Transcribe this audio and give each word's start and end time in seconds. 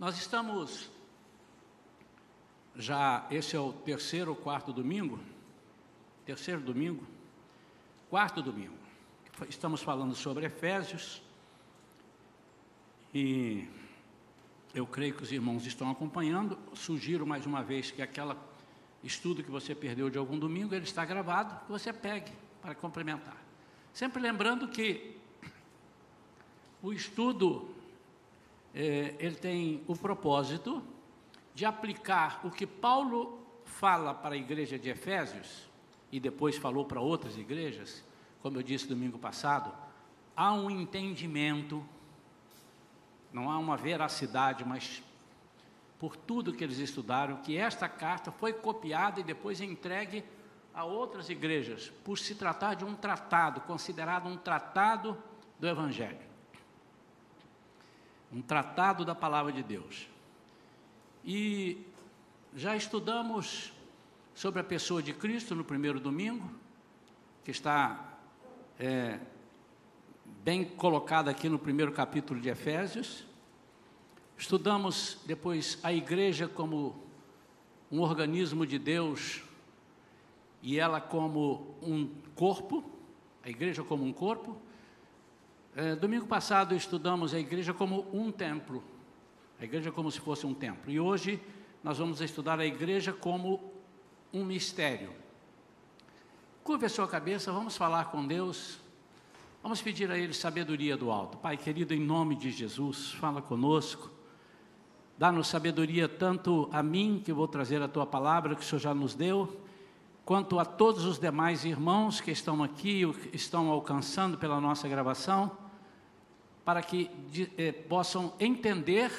Nós 0.00 0.16
estamos 0.16 0.90
já, 2.74 3.26
esse 3.30 3.54
é 3.54 3.60
o 3.60 3.70
terceiro 3.70 4.30
ou 4.30 4.36
quarto 4.36 4.72
domingo, 4.72 5.20
terceiro 6.24 6.62
domingo, 6.62 7.06
quarto 8.08 8.40
domingo. 8.40 8.78
Estamos 9.46 9.82
falando 9.82 10.14
sobre 10.14 10.46
Efésios 10.46 11.20
e 13.12 13.68
eu 14.74 14.86
creio 14.86 15.14
que 15.14 15.22
os 15.22 15.32
irmãos 15.32 15.66
estão 15.66 15.90
acompanhando. 15.90 16.58
Sugiro 16.72 17.26
mais 17.26 17.44
uma 17.44 17.62
vez 17.62 17.90
que 17.90 18.00
aquele 18.00 18.34
estudo 19.04 19.44
que 19.44 19.50
você 19.50 19.74
perdeu 19.74 20.08
de 20.08 20.16
algum 20.16 20.38
domingo, 20.38 20.74
ele 20.74 20.84
está 20.84 21.04
gravado, 21.04 21.62
que 21.66 21.70
você 21.70 21.92
pegue 21.92 22.32
para 22.62 22.74
complementar. 22.74 23.36
Sempre 23.92 24.22
lembrando 24.22 24.66
que 24.66 25.20
o 26.82 26.90
estudo 26.90 27.78
é, 28.74 29.14
ele 29.18 29.36
tem 29.36 29.82
o 29.86 29.96
propósito 29.96 30.82
de 31.54 31.64
aplicar 31.64 32.40
o 32.44 32.50
que 32.50 32.66
Paulo 32.66 33.38
fala 33.64 34.14
para 34.14 34.34
a 34.34 34.38
igreja 34.38 34.78
de 34.78 34.88
Efésios 34.88 35.68
e 36.10 36.18
depois 36.18 36.56
falou 36.56 36.84
para 36.84 37.00
outras 37.00 37.36
igrejas, 37.36 38.04
como 38.42 38.58
eu 38.58 38.62
disse 38.62 38.86
domingo 38.86 39.18
passado, 39.18 39.72
há 40.36 40.52
um 40.52 40.70
entendimento 40.70 41.84
não 43.32 43.50
há 43.50 43.58
uma 43.58 43.76
veracidade, 43.76 44.64
mas 44.64 45.02
por 45.98 46.16
tudo 46.16 46.52
que 46.52 46.64
eles 46.64 46.78
estudaram, 46.78 47.36
que 47.36 47.56
esta 47.56 47.88
carta 47.88 48.32
foi 48.32 48.52
copiada 48.52 49.20
e 49.20 49.24
depois 49.24 49.60
entregue 49.60 50.24
a 50.74 50.84
outras 50.84 51.28
igrejas, 51.28 51.92
por 52.04 52.18
se 52.18 52.34
tratar 52.34 52.74
de 52.74 52.84
um 52.84 52.94
tratado, 52.94 53.60
considerado 53.62 54.28
um 54.28 54.36
tratado 54.36 55.16
do 55.58 55.68
Evangelho. 55.68 56.29
Um 58.32 58.40
tratado 58.40 59.04
da 59.04 59.14
palavra 59.14 59.52
de 59.52 59.62
Deus. 59.62 60.08
E 61.24 61.84
já 62.54 62.76
estudamos 62.76 63.72
sobre 64.34 64.60
a 64.60 64.64
pessoa 64.64 65.02
de 65.02 65.12
Cristo 65.12 65.54
no 65.54 65.64
primeiro 65.64 66.00
domingo, 66.00 66.50
que 67.44 67.50
está 67.50 68.18
é, 68.78 69.18
bem 70.42 70.64
colocada 70.64 71.30
aqui 71.30 71.48
no 71.48 71.58
primeiro 71.58 71.92
capítulo 71.92 72.40
de 72.40 72.48
Efésios. 72.48 73.26
Estudamos 74.38 75.18
depois 75.26 75.78
a 75.82 75.92
igreja 75.92 76.48
como 76.48 76.96
um 77.90 78.00
organismo 78.00 78.64
de 78.64 78.78
Deus 78.78 79.42
e 80.62 80.78
ela 80.78 81.00
como 81.00 81.74
um 81.82 82.08
corpo, 82.34 82.84
a 83.42 83.50
igreja 83.50 83.82
como 83.82 84.04
um 84.04 84.12
corpo. 84.12 84.56
É, 85.76 85.94
domingo 85.94 86.26
passado 86.26 86.74
estudamos 86.74 87.32
a 87.32 87.38
igreja 87.38 87.72
como 87.72 88.06
um 88.12 88.30
templo, 88.32 88.82
a 89.60 89.64
igreja 89.64 89.92
como 89.92 90.10
se 90.10 90.20
fosse 90.20 90.46
um 90.46 90.54
templo. 90.54 90.90
E 90.90 90.98
hoje 90.98 91.40
nós 91.82 91.98
vamos 91.98 92.20
estudar 92.20 92.58
a 92.58 92.66
igreja 92.66 93.12
como 93.12 93.72
um 94.32 94.44
mistério. 94.44 95.12
Curva 96.62 96.86
a 96.86 96.88
sua 96.88 97.08
cabeça, 97.08 97.52
vamos 97.52 97.76
falar 97.76 98.06
com 98.06 98.26
Deus 98.26 98.80
Vamos 99.62 99.82
pedir 99.82 100.10
a 100.10 100.16
Ele 100.16 100.32
sabedoria 100.32 100.96
do 100.96 101.10
alto. 101.10 101.36
Pai 101.36 101.54
querido, 101.54 101.92
em 101.92 102.00
nome 102.00 102.34
de 102.34 102.50
Jesus, 102.50 103.12
fala 103.12 103.42
conosco. 103.42 104.10
Dá-nos 105.18 105.48
sabedoria 105.48 106.08
tanto 106.08 106.66
a 106.72 106.82
mim, 106.82 107.20
que 107.22 107.30
vou 107.30 107.46
trazer 107.46 107.82
a 107.82 107.86
Tua 107.86 108.06
palavra, 108.06 108.54
que 108.54 108.62
o 108.62 108.64
Senhor 108.64 108.80
já 108.80 108.94
nos 108.94 109.14
deu, 109.14 109.60
quanto 110.24 110.58
a 110.58 110.64
todos 110.64 111.04
os 111.04 111.18
demais 111.18 111.66
irmãos 111.66 112.22
que 112.22 112.30
estão 112.30 112.62
aqui, 112.62 113.02
estão 113.34 113.70
alcançando 113.70 114.38
pela 114.38 114.58
nossa 114.62 114.88
gravação, 114.88 115.54
para 116.70 116.82
que 116.82 117.10
eh, 117.58 117.72
possam 117.72 118.32
entender, 118.38 119.10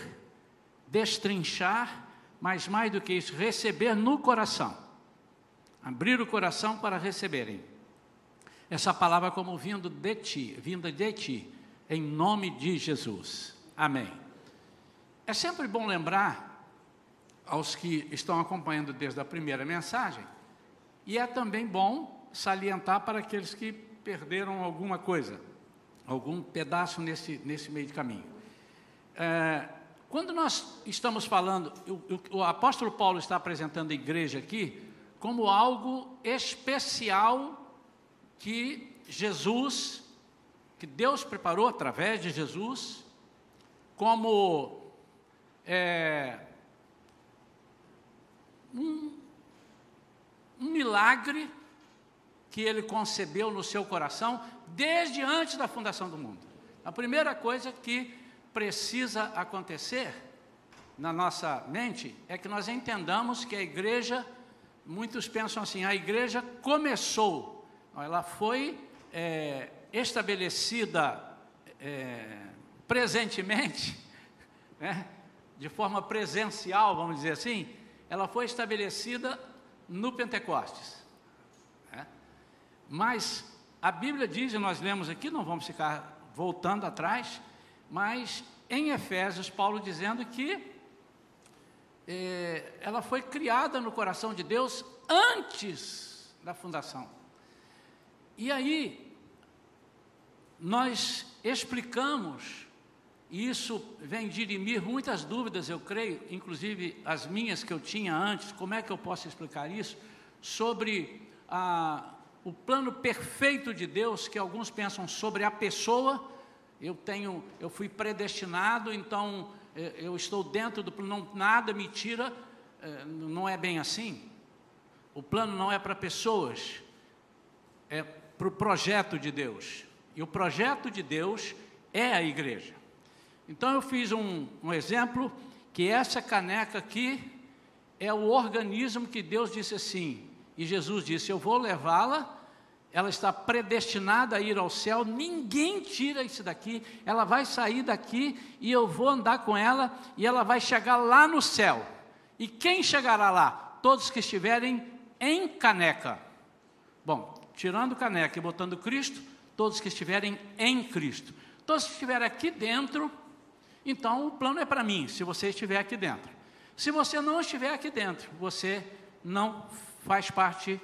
destrinchar, 0.87 2.07
mas 2.39 2.65
mais 2.65 2.89
do 2.89 3.01
que 3.01 3.11
isso, 3.11 3.35
receber 3.35 3.93
no 3.93 4.19
coração. 4.19 4.73
Abrir 5.83 6.21
o 6.21 6.25
coração 6.25 6.77
para 6.77 6.97
receberem 6.97 7.61
essa 8.69 8.93
palavra 8.93 9.31
como 9.31 9.57
vindo 9.57 9.89
de 9.89 10.15
ti, 10.15 10.57
vinda 10.61 10.93
de 10.93 11.11
ti, 11.11 11.53
em 11.89 12.01
nome 12.01 12.51
de 12.51 12.77
Jesus. 12.77 13.53
Amém. 13.75 14.09
É 15.27 15.33
sempre 15.33 15.67
bom 15.67 15.85
lembrar 15.85 16.65
aos 17.45 17.75
que 17.75 18.07
estão 18.13 18.39
acompanhando 18.39 18.93
desde 18.93 19.19
a 19.19 19.25
primeira 19.25 19.65
mensagem, 19.65 20.23
e 21.05 21.17
é 21.17 21.27
também 21.27 21.67
bom 21.67 22.29
salientar 22.31 23.01
para 23.01 23.19
aqueles 23.19 23.53
que 23.53 23.73
perderam 23.73 24.63
alguma 24.63 24.97
coisa, 24.97 25.50
algum 26.11 26.41
pedaço 26.41 27.01
nesse, 27.01 27.41
nesse 27.45 27.71
meio 27.71 27.87
de 27.87 27.93
caminho. 27.93 28.25
É, 29.15 29.67
quando 30.09 30.33
nós 30.33 30.81
estamos 30.85 31.25
falando, 31.25 31.71
o, 31.87 32.37
o 32.37 32.43
apóstolo 32.43 32.91
Paulo 32.91 33.17
está 33.17 33.37
apresentando 33.37 33.91
a 33.91 33.93
igreja 33.93 34.39
aqui 34.39 34.85
como 35.19 35.47
algo 35.47 36.17
especial 36.23 37.75
que 38.39 38.93
Jesus, 39.07 40.03
que 40.79 40.87
Deus 40.87 41.23
preparou 41.23 41.67
através 41.67 42.21
de 42.21 42.31
Jesus, 42.31 43.05
como 43.95 44.81
é, 45.65 46.39
um, 48.73 49.13
um 50.59 50.71
milagre 50.71 51.49
que 52.49 52.61
ele 52.61 52.81
concebeu 52.81 53.49
no 53.49 53.63
seu 53.63 53.85
coração 53.85 54.43
desde 54.75 55.21
antes 55.21 55.57
da 55.57 55.67
fundação 55.67 56.09
do 56.09 56.17
mundo. 56.17 56.39
A 56.83 56.91
primeira 56.91 57.33
coisa 57.35 57.71
que 57.71 58.17
precisa 58.53 59.25
acontecer 59.35 60.13
na 60.97 61.13
nossa 61.13 61.63
mente 61.67 62.15
é 62.27 62.37
que 62.37 62.47
nós 62.47 62.67
entendamos 62.67 63.45
que 63.45 63.55
a 63.55 63.61
igreja, 63.61 64.25
muitos 64.85 65.27
pensam 65.27 65.63
assim, 65.63 65.85
a 65.85 65.95
igreja 65.95 66.41
começou 66.61 67.61
ela 67.99 68.23
foi 68.23 68.79
é, 69.11 69.69
estabelecida 69.91 71.21
é, 71.79 72.47
presentemente, 72.87 73.97
né, 74.79 75.05
de 75.57 75.67
forma 75.67 76.01
presencial, 76.01 76.95
vamos 76.95 77.17
dizer 77.17 77.33
assim, 77.33 77.67
ela 78.09 78.27
foi 78.27 78.45
estabelecida 78.45 79.39
no 79.87 80.13
Pentecostes. 80.13 81.03
Né? 81.91 82.07
Mas 82.89 83.50
a 83.81 83.91
Bíblia 83.91 84.27
diz, 84.27 84.53
e 84.53 84.57
nós 84.57 84.79
lemos 84.79 85.09
aqui, 85.09 85.31
não 85.31 85.43
vamos 85.43 85.65
ficar 85.65 86.29
voltando 86.35 86.85
atrás, 86.85 87.41
mas 87.89 88.43
em 88.69 88.91
Efésios, 88.91 89.49
Paulo 89.49 89.79
dizendo 89.79 90.23
que 90.25 90.71
é, 92.07 92.73
ela 92.79 93.01
foi 93.01 93.21
criada 93.21 93.81
no 93.81 93.91
coração 93.91 94.33
de 94.33 94.43
Deus 94.43 94.85
antes 95.09 96.33
da 96.43 96.53
fundação. 96.53 97.09
E 98.37 98.51
aí, 98.51 99.13
nós 100.59 101.25
explicamos, 101.43 102.67
e 103.29 103.49
isso 103.49 103.83
vem 103.99 104.29
dirimir 104.29 104.81
muitas 104.81 105.25
dúvidas, 105.25 105.69
eu 105.69 105.79
creio, 105.79 106.21
inclusive 106.29 107.01
as 107.03 107.25
minhas 107.25 107.63
que 107.63 107.73
eu 107.73 107.79
tinha 107.79 108.15
antes, 108.15 108.51
como 108.51 108.73
é 108.73 108.81
que 108.81 108.91
eu 108.91 108.97
posso 108.97 109.27
explicar 109.27 109.69
isso? 109.69 109.97
Sobre 110.39 111.27
a, 111.49 112.13
o 112.43 112.51
plano 112.51 112.91
perfeito 112.91 113.73
de 113.73 113.85
Deus, 113.85 114.27
que 114.27 114.39
alguns 114.39 114.69
pensam 114.69 115.07
sobre 115.07 115.43
a 115.43 115.51
pessoa, 115.51 116.29
eu 116.81 116.95
tenho, 116.95 117.43
eu 117.59 117.69
fui 117.69 117.87
predestinado, 117.87 118.91
então 118.91 119.51
eh, 119.75 119.93
eu 119.97 120.15
estou 120.15 120.43
dentro 120.43 120.81
do 120.81 120.91
plano, 120.91 121.29
nada 121.35 121.71
me 121.73 121.87
tira, 121.87 122.33
eh, 122.81 123.05
não 123.05 123.47
é 123.47 123.55
bem 123.55 123.77
assim. 123.77 124.27
O 125.13 125.21
plano 125.21 125.55
não 125.55 125.71
é 125.71 125.77
para 125.77 125.93
pessoas, 125.93 126.81
é 127.89 128.01
para 128.01 128.47
o 128.47 128.51
projeto 128.51 129.19
de 129.19 129.31
Deus. 129.31 129.85
E 130.15 130.23
o 130.23 130.27
projeto 130.27 130.89
de 130.89 131.03
Deus 131.03 131.53
é 131.93 132.13
a 132.13 132.23
igreja. 132.23 132.73
Então 133.47 133.71
eu 133.73 133.81
fiz 133.81 134.11
um, 134.11 134.47
um 134.63 134.73
exemplo 134.73 135.31
que 135.73 135.87
essa 135.87 136.21
caneca 136.21 136.79
aqui 136.79 137.31
é 137.99 138.11
o 138.11 138.29
organismo 138.29 139.07
que 139.07 139.21
Deus 139.21 139.53
disse 139.53 139.75
assim, 139.75 140.27
e 140.61 140.65
Jesus 140.67 141.03
disse: 141.03 141.31
Eu 141.31 141.39
vou 141.39 141.57
levá-la, 141.57 142.37
ela 142.93 143.09
está 143.09 143.33
predestinada 143.33 144.35
a 144.35 144.39
ir 144.39 144.59
ao 144.59 144.69
céu, 144.69 145.03
ninguém 145.03 145.79
tira 145.79 146.21
isso 146.21 146.43
daqui, 146.43 146.83
ela 147.03 147.23
vai 147.23 147.45
sair 147.47 147.81
daqui 147.81 148.39
e 148.59 148.71
eu 148.71 148.87
vou 148.87 149.09
andar 149.09 149.39
com 149.39 149.57
ela 149.57 149.91
e 150.15 150.27
ela 150.27 150.43
vai 150.43 150.61
chegar 150.61 150.97
lá 150.97 151.27
no 151.27 151.41
céu. 151.41 151.83
E 152.37 152.47
quem 152.47 152.83
chegará 152.83 153.31
lá? 153.31 153.79
Todos 153.81 154.11
que 154.11 154.19
estiverem 154.19 154.85
em 155.19 155.47
caneca. 155.47 156.19
Bom, 157.03 157.33
tirando 157.55 157.95
caneca 157.95 158.37
e 158.37 158.41
botando 158.41 158.77
Cristo, 158.77 159.19
todos 159.57 159.79
que 159.79 159.87
estiverem 159.87 160.37
em 160.59 160.83
Cristo. 160.83 161.33
Todos 161.65 161.85
que 161.85 161.93
estiverem 161.93 162.27
aqui 162.27 162.51
dentro, 162.51 163.11
então 163.83 164.27
o 164.27 164.31
plano 164.31 164.59
é 164.59 164.65
para 164.65 164.83
mim, 164.83 165.07
se 165.07 165.23
você 165.23 165.49
estiver 165.49 165.79
aqui 165.79 165.97
dentro. 165.97 166.31
Se 166.77 166.91
você 166.91 167.19
não 167.19 167.41
estiver 167.41 167.73
aqui 167.73 167.89
dentro, 167.89 168.29
você 168.39 168.85
não 169.23 169.65
faz 170.01 170.29
parte, 170.29 170.79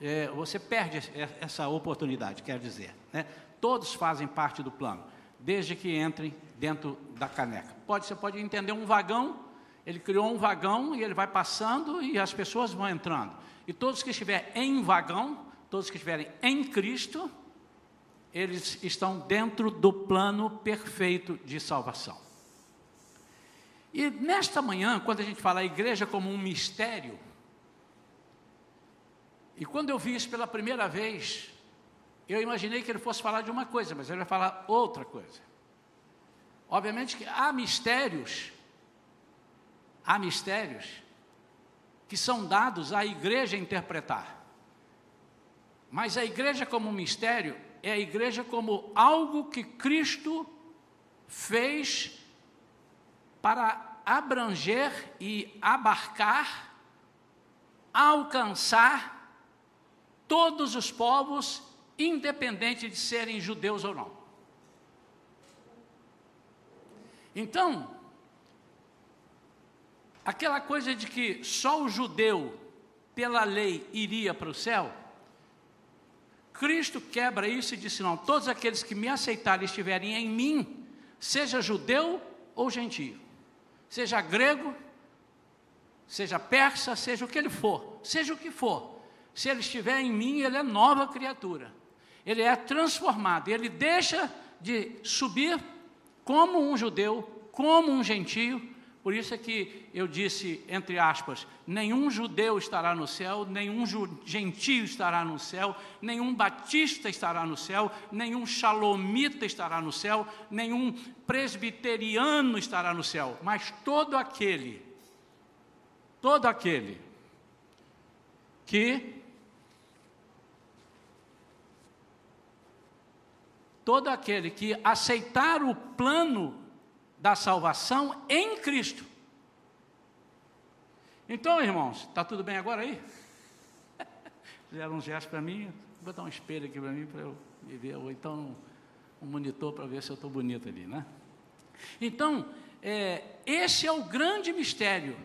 é, 0.00 0.28
você 0.28 0.58
perde 0.58 1.10
essa 1.40 1.68
oportunidade, 1.68 2.42
quer 2.42 2.58
dizer. 2.58 2.94
Né? 3.12 3.26
Todos 3.60 3.94
fazem 3.94 4.26
parte 4.26 4.62
do 4.62 4.70
plano. 4.70 5.04
desde 5.40 5.76
que 5.76 5.96
entrem 5.96 6.34
dentro 6.58 6.98
da 7.16 7.28
caneca. 7.28 7.74
Pode, 7.86 8.06
você 8.06 8.14
pode 8.14 8.40
entender 8.40 8.72
um 8.72 8.84
vagão, 8.84 9.38
ele 9.86 10.00
criou 10.00 10.34
um 10.34 10.36
vagão 10.36 10.94
e 10.96 11.02
ele 11.02 11.14
vai 11.14 11.28
passando 11.28 12.02
e 12.02 12.18
as 12.18 12.34
pessoas 12.34 12.72
vão 12.72 12.88
entrando. 12.88 13.32
E 13.66 13.72
todos 13.72 14.02
que 14.02 14.10
estiverem 14.10 14.46
em 14.54 14.82
vagão, 14.82 15.46
todos 15.70 15.90
que 15.90 15.96
estiverem 15.96 16.28
em 16.42 16.64
Cristo, 16.64 17.30
eles 18.34 18.82
estão 18.82 19.20
dentro 19.20 19.70
do 19.70 19.92
plano 19.92 20.50
perfeito 20.50 21.38
de 21.44 21.60
salvação. 21.60 22.18
E 23.94 24.10
nesta 24.10 24.60
manhã, 24.60 25.00
quando 25.00 25.20
a 25.20 25.24
gente 25.24 25.40
fala 25.40 25.60
a 25.60 25.64
igreja 25.64 26.04
como 26.04 26.28
um 26.28 26.36
mistério, 26.36 27.18
e 29.58 29.66
quando 29.66 29.90
eu 29.90 29.98
vi 29.98 30.14
isso 30.14 30.30
pela 30.30 30.46
primeira 30.46 30.88
vez, 30.88 31.50
eu 32.28 32.40
imaginei 32.40 32.80
que 32.80 32.90
ele 32.90 33.00
fosse 33.00 33.20
falar 33.20 33.42
de 33.42 33.50
uma 33.50 33.66
coisa, 33.66 33.92
mas 33.92 34.08
ele 34.08 34.18
vai 34.18 34.26
falar 34.26 34.64
outra 34.68 35.04
coisa. 35.04 35.40
Obviamente 36.70 37.16
que 37.16 37.24
há 37.24 37.52
mistérios, 37.52 38.52
há 40.06 40.16
mistérios 40.16 41.02
que 42.06 42.16
são 42.16 42.46
dados 42.46 42.92
à 42.92 43.04
igreja 43.04 43.56
interpretar. 43.56 44.38
Mas 45.90 46.16
a 46.16 46.24
igreja 46.24 46.64
como 46.64 46.92
mistério 46.92 47.58
é 47.82 47.90
a 47.90 47.98
igreja 47.98 48.44
como 48.44 48.92
algo 48.94 49.50
que 49.50 49.64
Cristo 49.64 50.48
fez 51.26 52.16
para 53.42 53.98
abranger 54.06 55.14
e 55.20 55.58
abarcar, 55.60 56.74
alcançar 57.92 59.17
todos 60.28 60.76
os 60.76 60.92
povos, 60.92 61.62
independente 61.98 62.88
de 62.88 62.96
serem 62.96 63.40
judeus 63.40 63.82
ou 63.82 63.94
não. 63.94 64.18
Então, 67.34 67.90
aquela 70.24 70.60
coisa 70.60 70.94
de 70.94 71.06
que 71.06 71.42
só 71.42 71.82
o 71.82 71.88
judeu, 71.88 72.56
pela 73.14 73.42
lei, 73.44 73.88
iria 73.92 74.34
para 74.34 74.50
o 74.50 74.54
céu, 74.54 74.92
Cristo 76.52 77.00
quebra 77.00 77.48
isso 77.48 77.74
e 77.74 77.76
disse: 77.76 78.02
não, 78.02 78.16
todos 78.16 78.48
aqueles 78.48 78.82
que 78.82 78.94
me 78.94 79.08
aceitarem 79.08 79.62
e 79.62 79.66
estiverem 79.66 80.14
em 80.14 80.28
mim, 80.28 80.86
seja 81.18 81.62
judeu 81.62 82.20
ou 82.54 82.68
gentio, 82.68 83.18
seja 83.88 84.20
grego, 84.20 84.74
seja 86.06 86.38
persa, 86.38 86.96
seja 86.96 87.24
o 87.24 87.28
que 87.28 87.38
ele 87.38 87.48
for, 87.48 88.00
seja 88.02 88.34
o 88.34 88.36
que 88.36 88.50
for, 88.50 88.97
se 89.38 89.48
ele 89.48 89.60
estiver 89.60 90.00
em 90.00 90.10
mim, 90.10 90.40
ele 90.40 90.56
é 90.56 90.64
nova 90.64 91.06
criatura, 91.06 91.72
ele 92.26 92.42
é 92.42 92.56
transformado, 92.56 93.46
ele 93.46 93.68
deixa 93.68 94.28
de 94.60 94.96
subir 95.04 95.62
como 96.24 96.58
um 96.58 96.76
judeu, 96.76 97.22
como 97.52 97.92
um 97.92 98.02
gentio, 98.02 98.60
por 99.00 99.14
isso 99.14 99.32
é 99.32 99.38
que 99.38 99.86
eu 99.94 100.08
disse, 100.08 100.64
entre 100.68 100.98
aspas, 100.98 101.46
nenhum 101.64 102.10
judeu 102.10 102.58
estará 102.58 102.96
no 102.96 103.06
céu, 103.06 103.46
nenhum 103.46 103.84
gentio 104.24 104.82
estará 104.82 105.24
no 105.24 105.38
céu, 105.38 105.76
nenhum 106.02 106.34
batista 106.34 107.08
estará 107.08 107.46
no 107.46 107.56
céu, 107.56 107.92
nenhum 108.10 108.44
shalomita 108.44 109.46
estará 109.46 109.80
no 109.80 109.92
céu, 109.92 110.26
nenhum 110.50 110.92
presbiteriano 111.28 112.58
estará 112.58 112.92
no 112.92 113.04
céu, 113.04 113.38
mas 113.40 113.72
todo 113.84 114.16
aquele, 114.16 114.82
todo 116.20 116.46
aquele 116.46 117.00
que 118.66 119.17
todo 123.88 124.08
aquele 124.08 124.50
que 124.50 124.78
aceitar 124.84 125.62
o 125.62 125.74
plano 125.74 126.54
da 127.16 127.34
salvação 127.34 128.22
em 128.28 128.58
Cristo. 128.58 129.02
Então, 131.26 131.62
irmãos, 131.62 132.02
está 132.02 132.22
tudo 132.22 132.44
bem 132.44 132.58
agora 132.58 132.82
aí? 132.82 133.00
Fizeram 134.68 134.96
um 134.96 135.00
gesto 135.00 135.30
para 135.30 135.40
mim, 135.40 135.72
vou 136.02 136.12
botar 136.12 136.22
um 136.22 136.28
espelho 136.28 136.66
aqui 136.66 136.78
para 136.78 136.90
mim 136.90 137.06
para 137.06 137.22
eu 137.22 137.34
me 137.62 137.78
ver, 137.78 137.96
ou 137.96 138.10
então 138.10 138.54
um 139.22 139.26
monitor 139.26 139.72
para 139.72 139.86
ver 139.86 140.02
se 140.02 140.10
eu 140.10 140.16
estou 140.16 140.28
bonito 140.28 140.68
ali, 140.68 140.86
né? 140.86 141.06
Então, 141.98 142.44
é, 142.82 143.22
esse 143.46 143.86
é 143.86 143.90
o 143.90 144.04
grande 144.04 144.52
mistério, 144.52 145.16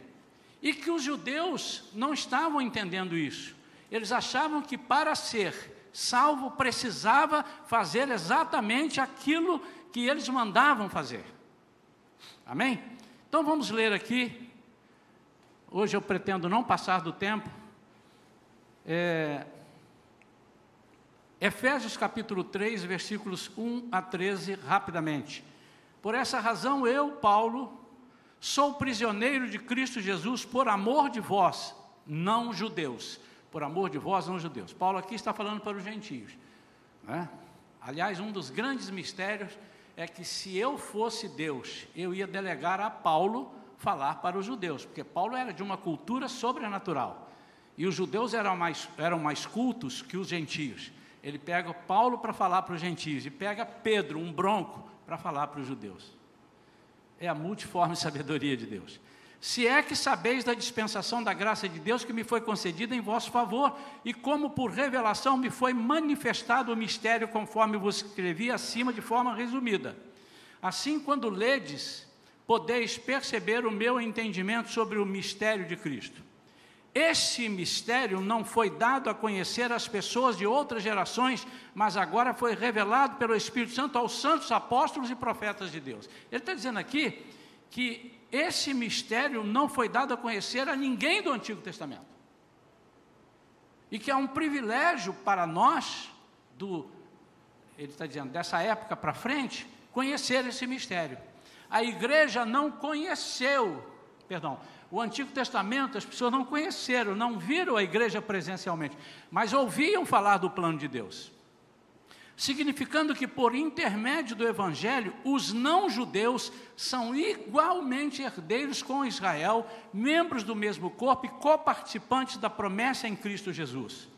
e 0.62 0.74
que 0.74 0.89
os 0.89 1.04
judeus 1.04 1.89
não 1.94 2.13
estavam 2.13 2.62
entendendo 2.62 3.18
isso. 3.18 3.57
Eles 3.92 4.13
achavam 4.13 4.62
que 4.62 4.77
para 4.77 5.16
ser 5.16 5.54
salvo 5.94 6.51
precisava 6.51 7.45
fazer 7.66 8.10
exatamente 8.10 9.00
aquilo 9.00 9.60
que 9.92 10.07
eles 10.07 10.28
mandavam 10.28 10.90
fazer. 10.90 11.24
Amém? 12.45 12.84
Então 13.30 13.44
vamos 13.44 13.69
ler 13.69 13.94
aqui. 13.94 14.50
Hoje 15.69 15.95
eu 15.95 16.01
pretendo 16.01 16.50
não 16.50 16.63
passar 16.63 17.01
do 17.01 17.13
tempo. 17.13 17.50
É, 18.86 19.45
Efésios 21.40 21.95
capítulo 21.95 22.44
3, 22.44 22.84
versículos 22.84 23.51
1 23.57 23.90
a 23.92 24.01
13, 24.01 24.56
rapidamente. 24.56 25.44
Por 26.01 26.16
essa 26.16 26.40
razão, 26.40 26.88
eu, 26.88 27.12
Paulo, 27.12 27.80
sou 28.40 28.74
prisioneiro 28.74 29.50
de 29.50 29.60
Cristo 29.60 30.01
Jesus 30.01 30.44
por 30.44 30.68
amor 30.68 31.10
de 31.10 31.19
vós, 31.19 31.75
não 32.06 32.51
judeus. 32.51 33.19
Por 33.53 33.61
amor 33.61 33.88
de 33.88 34.00
vós, 34.00 34.27
não 34.27 34.39
judeus. 34.39 34.73
Paulo 34.73 34.97
aqui 34.97 35.13
está 35.13 35.31
falando 35.31 35.61
para 35.61 35.77
os 35.77 35.83
gentios. 35.83 36.35
Né? 37.03 37.29
Aliás, 37.79 38.19
um 38.19 38.31
dos 38.31 38.50
grandes 38.50 38.89
mistérios 38.89 39.55
é 39.95 40.07
que 40.07 40.25
se 40.25 40.57
eu 40.57 40.75
fosse 40.75 41.29
Deus, 41.29 41.85
eu 41.95 42.15
ia 42.15 42.25
delegar 42.25 42.79
a 42.79 42.89
Paulo 42.89 43.53
falar 43.77 44.15
para 44.15 44.39
os 44.39 44.45
judeus, 44.47 44.85
porque 44.85 45.03
Paulo 45.03 45.35
era 45.35 45.53
de 45.53 45.61
uma 45.61 45.77
cultura 45.77 46.27
sobrenatural. 46.27 47.29
E 47.77 47.85
os 47.85 47.94
judeus 47.94 48.33
eram 48.33 48.57
mais, 48.57 48.89
eram 48.97 49.19
mais 49.19 49.45
cultos 49.45 50.01
que 50.01 50.17
os 50.17 50.29
gentios. 50.29 50.91
Ele 51.21 51.38
pega 51.38 51.71
Paulo 51.75 52.17
para 52.17 52.33
falar 52.33 52.63
para 52.63 52.73
os 52.73 52.81
gentios 52.81 53.23
e 53.23 53.29
pega 53.29 53.67
Pedro, 53.67 54.17
um 54.17 54.33
bronco, 54.33 54.83
para 55.06 55.15
falar 55.15 55.45
para 55.45 55.61
os 55.61 55.67
judeus. 55.67 56.17
É 57.19 57.27
a 57.27 57.35
multiforme 57.35 57.94
sabedoria 57.95 58.57
de 58.57 58.65
Deus 58.65 58.99
se 59.44 59.68
é 59.68 59.84
que 59.84 59.94
sabeis 59.94 60.42
da 60.45 60.54
dispensação 60.54 61.22
da 61.22 61.34
graça 61.34 61.68
de 61.68 61.78
Deus 61.78 62.06
que 62.06 62.13
me 62.13 62.24
foi 62.24 62.40
concedida 62.40 62.95
em 62.95 63.01
vosso 63.01 63.30
favor, 63.30 63.78
e 64.06 64.13
como 64.13 64.51
por 64.51 64.72
revelação 64.72 65.36
me 65.36 65.50
foi 65.50 65.74
manifestado 65.74 66.72
o 66.72 66.78
mistério, 66.78 67.28
conforme 67.28 67.75
vos 67.75 67.98
escrevi 67.98 68.50
acima 68.50 68.94
de 68.94 69.01
forma 69.01 69.36
resumida. 69.36 69.98
Assim, 70.62 70.98
quando 70.98 71.30
ledes, 71.30 72.07
podeis 72.47 72.97
perceber 72.97 73.66
o 73.66 73.71
meu 73.71 74.00
entendimento 74.00 74.71
sobre 74.71 74.97
o 74.97 75.06
mistério 75.06 75.66
de 75.66 75.76
Cristo. 75.76 76.23
Esse 76.95 77.50
mistério 77.50 78.21
não 78.21 78.45
foi 78.45 78.69
dado 78.69 79.09
a 79.09 79.14
conhecer 79.14 79.73
às 79.73 79.90
pessoas 79.90 80.38
de 80.38 80.47
outras 80.47 80.81
gerações, 80.81 81.45
mas 81.76 81.97
agora 81.97 82.33
foi 82.33 82.56
revelado 82.56 83.18
pelo 83.18 83.35
Espírito 83.35 83.73
Santo 83.73 83.97
aos 83.97 84.21
santos 84.21 84.50
apóstolos 84.54 85.12
e 85.12 85.16
profetas 85.16 85.69
de 85.69 85.81
Deus. 85.81 86.09
Ele 86.31 86.40
está 86.40 86.54
dizendo 86.54 86.80
aqui 86.80 87.26
que 87.69 88.22
esse 88.33 88.73
mistério 88.73 89.44
não 89.44 89.69
foi 89.69 89.87
dado 89.87 90.11
a 90.11 90.18
conhecer 90.18 90.68
a 90.68 90.75
ninguém 90.75 91.21
do 91.21 91.31
Antigo 91.31 91.61
Testamento. 91.61 92.07
E 93.92 93.99
que 93.99 94.09
é 94.09 94.16
um 94.16 94.25
privilégio 94.25 95.13
para 95.13 95.45
nós, 95.45 96.09
do, 96.57 96.90
ele 97.78 97.92
está 97.92 98.07
dizendo, 98.07 98.31
dessa 98.31 98.59
época 98.59 98.95
para 98.95 99.13
frente, 99.13 99.68
conhecer 99.92 100.47
esse 100.47 100.66
mistério. 100.66 101.19
A 101.69 101.83
igreja 101.83 102.44
não 102.44 102.71
conheceu, 102.71 103.87
perdão, 104.28 104.59
o 104.90 104.99
Antigo 104.99 105.31
Testamento 105.31 105.95
as 105.95 106.06
pessoas 106.06 106.31
não 106.31 106.44
conheceram, 106.44 107.13
não 107.16 107.37
viram 107.37 107.78
a 107.78 107.83
igreja 107.83 108.19
presencialmente, 108.19 108.97
mas 109.30 109.54
ouviam 109.54 110.07
falar 110.07 110.37
do 110.37 110.49
plano 110.49 110.80
de 110.80 110.87
Deus 110.87 111.32
significando 112.35 113.16
que, 113.16 113.28
por 113.28 113.56
intermédio 113.56 114.35
do 114.35 114.47
Evangelho, 114.47 115.13
os 115.23 115.54
não-judeus 115.54 116.52
são 116.75 117.16
igualmente 117.16 118.21
herdeiros 118.21 118.81
com 118.81 119.06
Israel, 119.06 119.68
membros 119.94 120.44
do 120.44 120.56
mesmo 120.56 120.90
corpo 120.90 121.25
e 121.25 121.30
coparticipantes 121.30 122.37
da 122.37 122.49
promessa 122.49 123.07
em 123.07 123.16
Cristo 123.16 123.54
Jesus. 123.54 124.11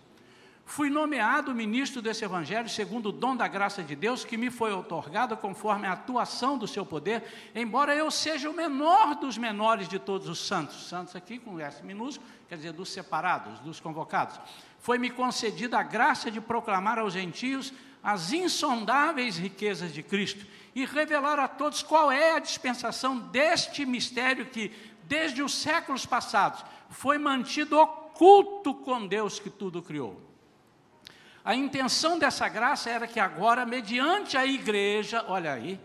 Fui 0.67 0.89
nomeado 0.89 1.53
ministro 1.53 2.01
desse 2.01 2.25
Evangelho 2.25 2.67
segundo 2.67 3.09
o 3.09 3.11
dom 3.11 3.35
da 3.35 3.47
graça 3.47 3.83
de 3.83 3.95
Deus 3.95 4.25
que 4.25 4.35
me 4.35 4.49
foi 4.49 4.73
otorgado 4.73 5.37
conforme 5.37 5.85
a 5.85 5.91
atuação 5.91 6.57
do 6.57 6.67
seu 6.67 6.83
poder, 6.83 7.23
embora 7.53 7.95
eu 7.95 8.09
seja 8.09 8.49
o 8.49 8.53
menor 8.53 9.13
dos 9.13 9.37
menores 9.37 9.87
de 9.87 9.99
todos 9.99 10.27
os 10.27 10.39
santos. 10.39 10.87
Santos 10.89 11.15
aqui 11.15 11.37
com 11.37 11.59
S 11.59 11.85
minúsculo, 11.85 12.27
quer 12.49 12.55
dizer, 12.55 12.73
dos 12.73 12.89
separados, 12.89 13.59
dos 13.59 13.79
convocados. 13.79 14.39
Foi-me 14.79 15.11
concedida 15.11 15.77
a 15.77 15.83
graça 15.83 16.31
de 16.31 16.41
proclamar 16.41 16.97
aos 16.97 17.13
gentios 17.13 17.71
as 18.05 18.31
insondáveis 18.31 19.35
riquezas 19.35 19.91
de 19.91 20.03
Cristo 20.03 20.45
e 20.75 20.85
revelar 20.85 21.39
a 21.39 21.47
todos 21.47 21.81
qual 21.81 22.11
é 22.11 22.33
a 22.33 22.39
dispensação 22.39 23.17
deste 23.17 23.83
mistério 23.83 24.45
que, 24.45 24.71
desde 25.05 25.41
os 25.41 25.55
séculos 25.55 26.05
passados, 26.05 26.63
foi 26.91 27.17
mantido 27.17 27.79
oculto 27.79 28.75
com 28.75 29.07
Deus 29.07 29.39
que 29.39 29.49
tudo 29.49 29.81
criou. 29.81 30.21
A 31.43 31.55
intenção 31.55 32.19
dessa 32.19 32.47
graça 32.47 32.91
era 32.91 33.07
que 33.07 33.19
agora, 33.19 33.65
mediante 33.65 34.37
a 34.37 34.45
igreja, 34.45 35.25
olha 35.27 35.53
aí, 35.53 35.79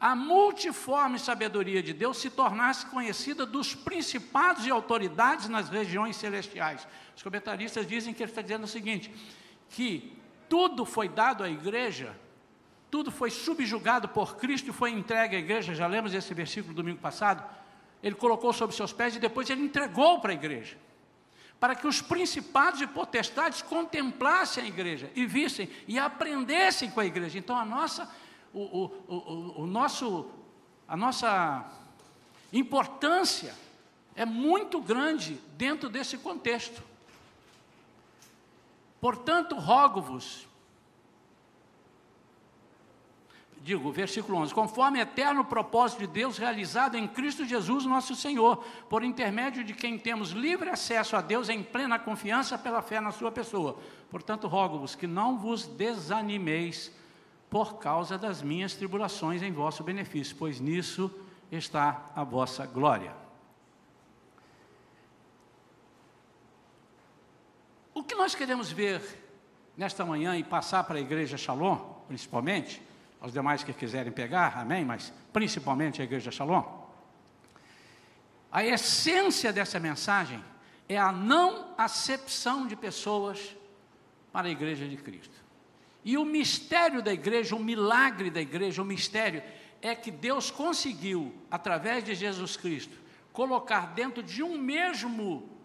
a 0.00 0.16
multiforme 0.16 1.18
sabedoria 1.18 1.82
de 1.82 1.92
Deus 1.92 2.16
se 2.16 2.30
tornasse 2.30 2.86
conhecida 2.86 3.44
dos 3.44 3.74
principados 3.74 4.64
e 4.64 4.70
autoridades 4.70 5.46
nas 5.46 5.68
regiões 5.68 6.16
celestiais. 6.16 6.88
Os 7.14 7.22
comentaristas 7.22 7.86
dizem 7.86 8.14
que 8.14 8.22
ele 8.22 8.30
está 8.30 8.40
dizendo 8.40 8.64
o 8.64 8.68
seguinte: 8.68 9.12
que 9.68 10.16
tudo 10.48 10.84
foi 10.84 11.08
dado 11.08 11.44
à 11.44 11.50
igreja, 11.50 12.16
tudo 12.90 13.10
foi 13.10 13.30
subjugado 13.30 14.08
por 14.08 14.36
Cristo 14.36 14.70
e 14.70 14.72
foi 14.72 14.90
entregue 14.90 15.36
à 15.36 15.38
igreja. 15.38 15.74
Já 15.74 15.86
lemos 15.86 16.14
esse 16.14 16.32
versículo 16.32 16.74
domingo 16.74 16.98
passado. 16.98 17.44
Ele 18.02 18.14
colocou 18.14 18.52
sobre 18.52 18.74
seus 18.74 18.92
pés 18.92 19.16
e 19.16 19.18
depois 19.18 19.50
ele 19.50 19.62
entregou 19.62 20.20
para 20.20 20.30
a 20.30 20.34
igreja. 20.34 20.78
Para 21.60 21.74
que 21.74 21.86
os 21.86 22.00
principados 22.00 22.80
e 22.80 22.86
potestades 22.86 23.60
contemplassem 23.62 24.64
a 24.64 24.66
igreja 24.66 25.10
e 25.14 25.26
vissem 25.26 25.68
e 25.86 25.98
aprendessem 25.98 26.90
com 26.90 27.00
a 27.00 27.06
igreja. 27.06 27.38
Então 27.38 27.56
a 27.56 27.64
nossa 27.64 28.08
o, 28.52 28.60
o, 28.60 29.14
o, 29.14 29.62
o 29.62 29.66
nosso, 29.66 30.30
a 30.86 30.96
nossa 30.96 31.70
importância 32.52 33.54
é 34.14 34.24
muito 34.24 34.80
grande 34.80 35.40
dentro 35.56 35.88
desse 35.88 36.16
contexto. 36.18 36.82
Portanto, 39.00 39.54
rogo-vos, 39.54 40.46
digo, 43.60 43.92
versículo 43.92 44.38
11: 44.38 44.52
conforme 44.52 44.98
eterno 44.98 45.44
propósito 45.44 46.00
de 46.00 46.06
Deus 46.08 46.36
realizado 46.36 46.96
em 46.96 47.06
Cristo 47.06 47.44
Jesus, 47.44 47.84
nosso 47.84 48.16
Senhor, 48.16 48.64
por 48.88 49.04
intermédio 49.04 49.62
de 49.62 49.72
quem 49.72 49.98
temos 49.98 50.30
livre 50.30 50.70
acesso 50.70 51.14
a 51.14 51.20
Deus 51.20 51.48
em 51.48 51.62
plena 51.62 51.98
confiança 51.98 52.58
pela 52.58 52.82
fé 52.82 53.00
na 53.00 53.12
Sua 53.12 53.30
pessoa. 53.30 53.78
Portanto, 54.10 54.48
rogo-vos 54.48 54.94
que 54.94 55.06
não 55.06 55.38
vos 55.38 55.66
desanimeis 55.66 56.92
por 57.48 57.78
causa 57.78 58.18
das 58.18 58.42
minhas 58.42 58.74
tribulações 58.74 59.42
em 59.42 59.52
vosso 59.52 59.84
benefício, 59.84 60.34
pois 60.36 60.60
nisso 60.60 61.10
está 61.50 62.10
a 62.14 62.24
vossa 62.24 62.66
glória. 62.66 63.27
O 67.98 68.04
que 68.04 68.14
nós 68.14 68.32
queremos 68.32 68.70
ver 68.70 69.02
nesta 69.76 70.04
manhã 70.04 70.38
e 70.38 70.44
passar 70.44 70.84
para 70.84 70.98
a 70.98 71.00
igreja 71.00 71.36
Shalom, 71.36 71.78
principalmente, 72.06 72.80
aos 73.20 73.32
demais 73.32 73.64
que 73.64 73.72
quiserem 73.72 74.12
pegar, 74.12 74.56
amém, 74.56 74.84
mas 74.84 75.12
principalmente 75.32 76.00
a 76.00 76.04
igreja 76.04 76.30
Shalom, 76.30 76.62
a 78.52 78.64
essência 78.64 79.52
dessa 79.52 79.80
mensagem 79.80 80.40
é 80.88 80.96
a 80.96 81.10
não 81.10 81.74
acepção 81.76 82.68
de 82.68 82.76
pessoas 82.76 83.56
para 84.32 84.46
a 84.46 84.50
igreja 84.52 84.86
de 84.86 84.96
Cristo. 84.96 85.34
E 86.04 86.16
o 86.16 86.24
mistério 86.24 87.02
da 87.02 87.12
igreja, 87.12 87.56
o 87.56 87.58
milagre 87.58 88.30
da 88.30 88.40
igreja, 88.40 88.80
o 88.80 88.84
mistério 88.84 89.42
é 89.82 89.96
que 89.96 90.12
Deus 90.12 90.52
conseguiu, 90.52 91.34
através 91.50 92.04
de 92.04 92.14
Jesus 92.14 92.56
Cristo, 92.56 92.96
colocar 93.32 93.92
dentro 93.92 94.22
de 94.22 94.40
um 94.40 94.56
mesmo, 94.56 95.57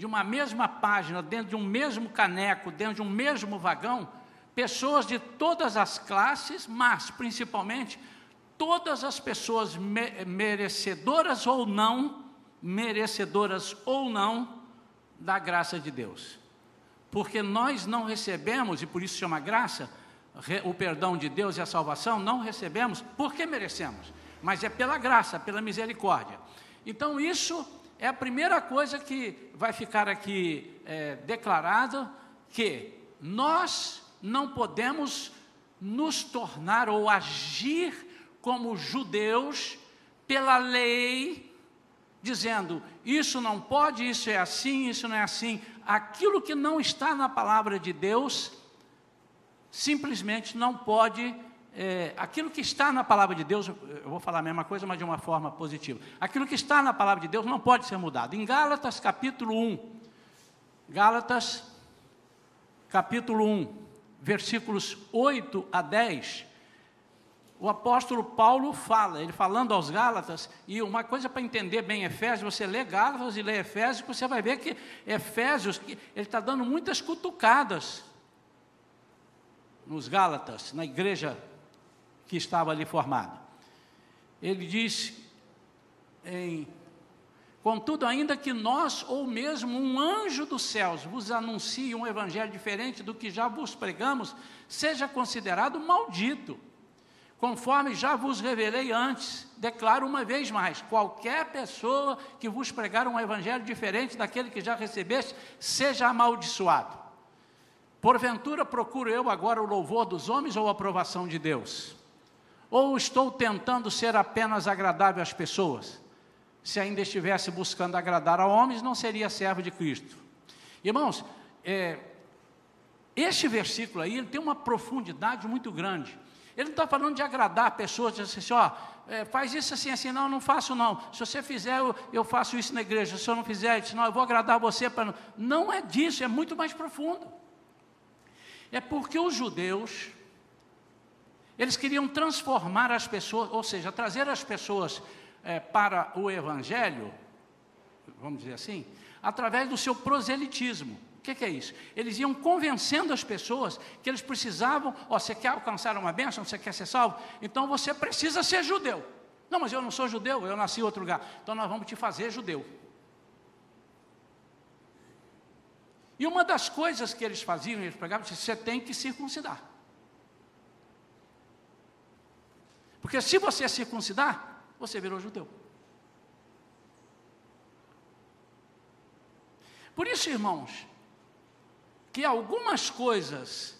de 0.00 0.06
uma 0.06 0.24
mesma 0.24 0.66
página, 0.66 1.22
dentro 1.22 1.50
de 1.50 1.56
um 1.56 1.64
mesmo 1.64 2.08
caneco, 2.08 2.72
dentro 2.72 2.94
de 2.94 3.02
um 3.02 3.08
mesmo 3.08 3.58
vagão, 3.58 4.08
pessoas 4.54 5.06
de 5.06 5.18
todas 5.18 5.76
as 5.76 5.98
classes, 5.98 6.66
mas 6.66 7.10
principalmente 7.10 8.00
todas 8.58 9.04
as 9.04 9.20
pessoas 9.20 9.76
me 9.76 10.24
merecedoras 10.24 11.46
ou 11.46 11.64
não, 11.64 12.24
merecedoras 12.60 13.76
ou 13.86 14.10
não 14.10 14.60
da 15.18 15.38
graça 15.38 15.78
de 15.78 15.90
Deus 15.90 16.40
porque 17.10 17.42
nós 17.42 17.86
não 17.86 18.04
recebemos, 18.04 18.82
e 18.82 18.86
por 18.86 19.02
isso 19.02 19.18
chama 19.18 19.40
graça, 19.40 19.90
o 20.64 20.72
perdão 20.72 21.16
de 21.16 21.28
Deus 21.28 21.56
e 21.56 21.60
a 21.60 21.66
salvação, 21.66 22.18
não 22.18 22.40
recebemos 22.40 23.02
porque 23.16 23.44
merecemos, 23.44 24.12
mas 24.40 24.62
é 24.62 24.68
pela 24.68 24.96
graça, 24.96 25.38
pela 25.38 25.60
misericórdia. 25.60 26.38
Então, 26.86 27.18
isso 27.18 27.66
é 28.00 28.08
a 28.08 28.12
primeira 28.12 28.60
coisa 28.60 28.98
que 28.98 29.50
vai 29.54 29.72
ficar 29.72 30.08
aqui 30.08 30.80
é, 30.86 31.16
declarado: 31.16 32.10
que 32.48 32.94
nós 33.20 34.02
não 34.22 34.48
podemos 34.48 35.30
nos 35.80 36.24
tornar 36.24 36.88
ou 36.88 37.08
agir 37.08 37.94
como 38.40 38.76
judeus 38.76 39.78
pela 40.26 40.56
lei, 40.56 41.54
dizendo 42.22 42.82
isso 43.04 43.40
não 43.40 43.60
pode, 43.60 44.08
isso 44.08 44.30
é 44.30 44.38
assim, 44.38 44.88
isso 44.88 45.06
não 45.06 45.16
é 45.16 45.22
assim 45.22 45.60
aquilo 45.86 46.40
que 46.40 46.54
não 46.54 46.80
está 46.80 47.14
na 47.14 47.28
palavra 47.28 47.78
de 47.78 47.92
Deus, 47.92 48.52
simplesmente 49.70 50.56
não 50.56 50.76
pode. 50.76 51.34
É, 51.72 52.12
aquilo 52.16 52.50
que 52.50 52.60
está 52.60 52.92
na 52.92 53.04
palavra 53.04 53.34
de 53.34 53.44
Deus, 53.44 53.68
eu 53.68 53.76
vou 54.04 54.18
falar 54.18 54.40
a 54.40 54.42
mesma 54.42 54.64
coisa, 54.64 54.86
mas 54.86 54.98
de 54.98 55.04
uma 55.04 55.18
forma 55.18 55.50
positiva. 55.50 56.00
Aquilo 56.20 56.46
que 56.46 56.54
está 56.54 56.82
na 56.82 56.92
palavra 56.92 57.20
de 57.20 57.28
Deus 57.28 57.46
não 57.46 57.60
pode 57.60 57.86
ser 57.86 57.96
mudado. 57.96 58.34
Em 58.34 58.44
Gálatas 58.44 58.98
capítulo 58.98 59.56
1, 59.56 59.78
Gálatas 60.88 61.64
capítulo 62.88 63.46
1, 63.46 63.72
versículos 64.20 64.98
8 65.12 65.68
a 65.70 65.80
10, 65.80 66.46
o 67.60 67.68
apóstolo 67.68 68.24
Paulo 68.24 68.72
fala, 68.72 69.22
ele 69.22 69.32
falando 69.32 69.72
aos 69.72 69.90
Gálatas, 69.90 70.50
e 70.66 70.82
uma 70.82 71.04
coisa 71.04 71.28
para 71.28 71.42
entender 71.42 71.82
bem 71.82 72.04
Efésios, 72.04 72.54
você 72.54 72.66
lê 72.66 72.82
Gálatas 72.82 73.36
e 73.36 73.42
lê 73.42 73.58
Efésios, 73.58 74.06
você 74.06 74.26
vai 74.26 74.42
ver 74.42 74.58
que 74.58 74.76
Efésios, 75.06 75.80
ele 75.86 76.00
está 76.16 76.40
dando 76.40 76.64
muitas 76.64 77.00
cutucadas 77.00 78.02
nos 79.86 80.08
Gálatas, 80.08 80.72
na 80.72 80.84
igreja 80.84 81.38
que 82.30 82.36
estava 82.36 82.70
ali 82.70 82.86
formada. 82.86 83.38
Ele 84.40 84.66
diz 84.66 85.12
em 86.24 86.66
Contudo, 87.62 88.06
ainda 88.06 88.38
que 88.38 88.54
nós, 88.54 89.04
ou 89.06 89.26
mesmo 89.26 89.78
um 89.78 90.00
anjo 90.00 90.46
dos 90.46 90.62
céus, 90.62 91.04
vos 91.04 91.30
anuncie 91.30 91.94
um 91.94 92.06
evangelho 92.06 92.50
diferente 92.50 93.02
do 93.02 93.12
que 93.12 93.30
já 93.30 93.48
vos 93.48 93.74
pregamos, 93.74 94.34
seja 94.66 95.06
considerado 95.06 95.78
maldito 95.78 96.58
Conforme 97.40 97.94
já 97.94 98.16
vos 98.16 98.38
revelei 98.38 98.92
antes, 98.92 99.50
declaro 99.56 100.06
uma 100.06 100.22
vez 100.22 100.50
mais: 100.50 100.82
qualquer 100.82 101.46
pessoa 101.46 102.18
que 102.38 102.50
vos 102.50 102.70
pregar 102.70 103.08
um 103.08 103.18
evangelho 103.18 103.64
diferente 103.64 104.14
daquele 104.14 104.50
que 104.50 104.60
já 104.60 104.74
recebeste, 104.74 105.34
seja 105.58 106.06
amaldiçoado. 106.06 106.98
Porventura 107.98 108.62
procuro 108.62 109.08
eu 109.08 109.30
agora 109.30 109.62
o 109.62 109.66
louvor 109.66 110.04
dos 110.04 110.28
homens 110.28 110.54
ou 110.54 110.68
a 110.68 110.72
aprovação 110.72 111.26
de 111.26 111.38
Deus? 111.38 111.96
Ou 112.70 112.96
estou 112.96 113.30
tentando 113.30 113.90
ser 113.90 114.14
apenas 114.14 114.68
agradável 114.68 115.22
às 115.22 115.32
pessoas? 115.32 116.00
Se 116.62 116.78
ainda 116.78 117.00
estivesse 117.00 117.50
buscando 117.50 117.96
agradar 117.96 118.38
a 118.38 118.46
homens, 118.46 118.80
não 118.80 118.94
seria 118.94 119.28
servo 119.28 119.60
de 119.60 119.70
Cristo. 119.70 120.16
Irmãos, 120.84 121.24
é, 121.64 121.98
este 123.16 123.48
versículo 123.48 124.02
aí 124.02 124.22
tem 124.22 124.40
uma 124.40 124.54
profundidade 124.54 125.48
muito 125.48 125.72
grande. 125.72 126.16
Ele 126.56 126.64
não 126.64 126.72
está 126.72 126.86
falando 126.86 127.16
de 127.16 127.22
agradar 127.22 127.76
pessoas, 127.76 128.14
de 128.14 128.22
assim, 128.22 128.52
ó, 128.52 128.70
é, 129.08 129.24
faz 129.24 129.54
isso 129.54 129.74
assim, 129.74 129.90
assim, 129.90 130.12
não, 130.12 130.28
não 130.28 130.40
faço 130.40 130.74
não. 130.74 131.00
Se 131.12 131.20
você 131.20 131.42
fizer, 131.42 131.78
eu, 131.78 131.94
eu 132.12 132.22
faço 132.22 132.56
isso 132.56 132.72
na 132.72 132.80
igreja. 132.80 133.16
Se 133.16 133.28
eu 133.28 133.34
não 133.34 133.44
fizer, 133.44 133.82
não, 133.94 134.04
eu 134.04 134.12
vou 134.12 134.22
agradar 134.22 134.60
você. 134.60 134.88
Para 134.88 135.06
não. 135.06 135.14
não 135.36 135.72
é 135.72 135.82
disso, 135.82 136.22
é 136.22 136.28
muito 136.28 136.54
mais 136.54 136.72
profundo. 136.72 137.26
É 138.70 138.80
porque 138.80 139.18
os 139.18 139.34
judeus, 139.34 140.08
eles 141.60 141.76
queriam 141.76 142.08
transformar 142.08 142.90
as 142.90 143.06
pessoas, 143.06 143.50
ou 143.52 143.62
seja, 143.62 143.92
trazer 143.92 144.26
as 144.30 144.42
pessoas 144.42 145.02
é, 145.44 145.60
para 145.60 146.10
o 146.16 146.30
evangelho, 146.30 147.12
vamos 148.18 148.38
dizer 148.38 148.54
assim, 148.54 148.86
através 149.22 149.68
do 149.68 149.76
seu 149.76 149.94
proselitismo. 149.94 150.98
O 151.18 151.20
que, 151.22 151.34
que, 151.34 151.44
é 151.44 151.50
isso? 151.50 151.74
Eles 151.94 152.18
iam 152.18 152.32
convencendo 152.32 153.12
as 153.12 153.22
pessoas 153.22 153.78
que 154.02 154.08
eles 154.08 154.22
precisavam, 154.22 154.96
ó, 155.06 155.18
você 155.18 155.34
quer 155.34 155.48
alcançar 155.48 155.98
uma 155.98 156.14
bênção, 156.14 156.42
você 156.46 156.58
quer 156.58 156.72
ser 156.72 156.86
salvo? 156.86 157.20
Então 157.42 157.66
você 157.66 157.92
precisa 157.92 158.42
ser 158.42 158.62
judeu. 158.62 159.06
Não, 159.50 159.60
mas 159.60 159.70
eu 159.70 159.82
não 159.82 159.90
sou 159.90 160.08
judeu, 160.08 160.46
eu 160.46 160.56
nasci 160.56 160.80
em 160.80 160.82
outro 160.82 161.02
lugar. 161.02 161.20
Então 161.42 161.54
nós 161.54 161.68
vamos 161.68 161.86
te 161.86 161.94
fazer 161.94 162.30
judeu. 162.30 162.64
E 166.18 166.26
uma 166.26 166.42
das 166.42 166.70
coisas 166.70 167.12
que 167.12 167.22
eles 167.22 167.42
faziam, 167.42 167.82
eles 167.82 167.96
pregavam, 167.96 168.26
você 168.26 168.56
tem 168.56 168.80
que 168.80 168.94
circuncidar. 168.94 169.69
Porque 173.00 173.20
se 173.20 173.38
você 173.38 173.68
circuncidar, 173.68 174.62
você 174.78 175.00
virou 175.00 175.20
judeu. 175.20 175.48
Por 179.94 180.06
isso, 180.06 180.30
irmãos, 180.30 180.86
que 182.12 182.24
algumas 182.24 182.88
coisas 182.88 183.78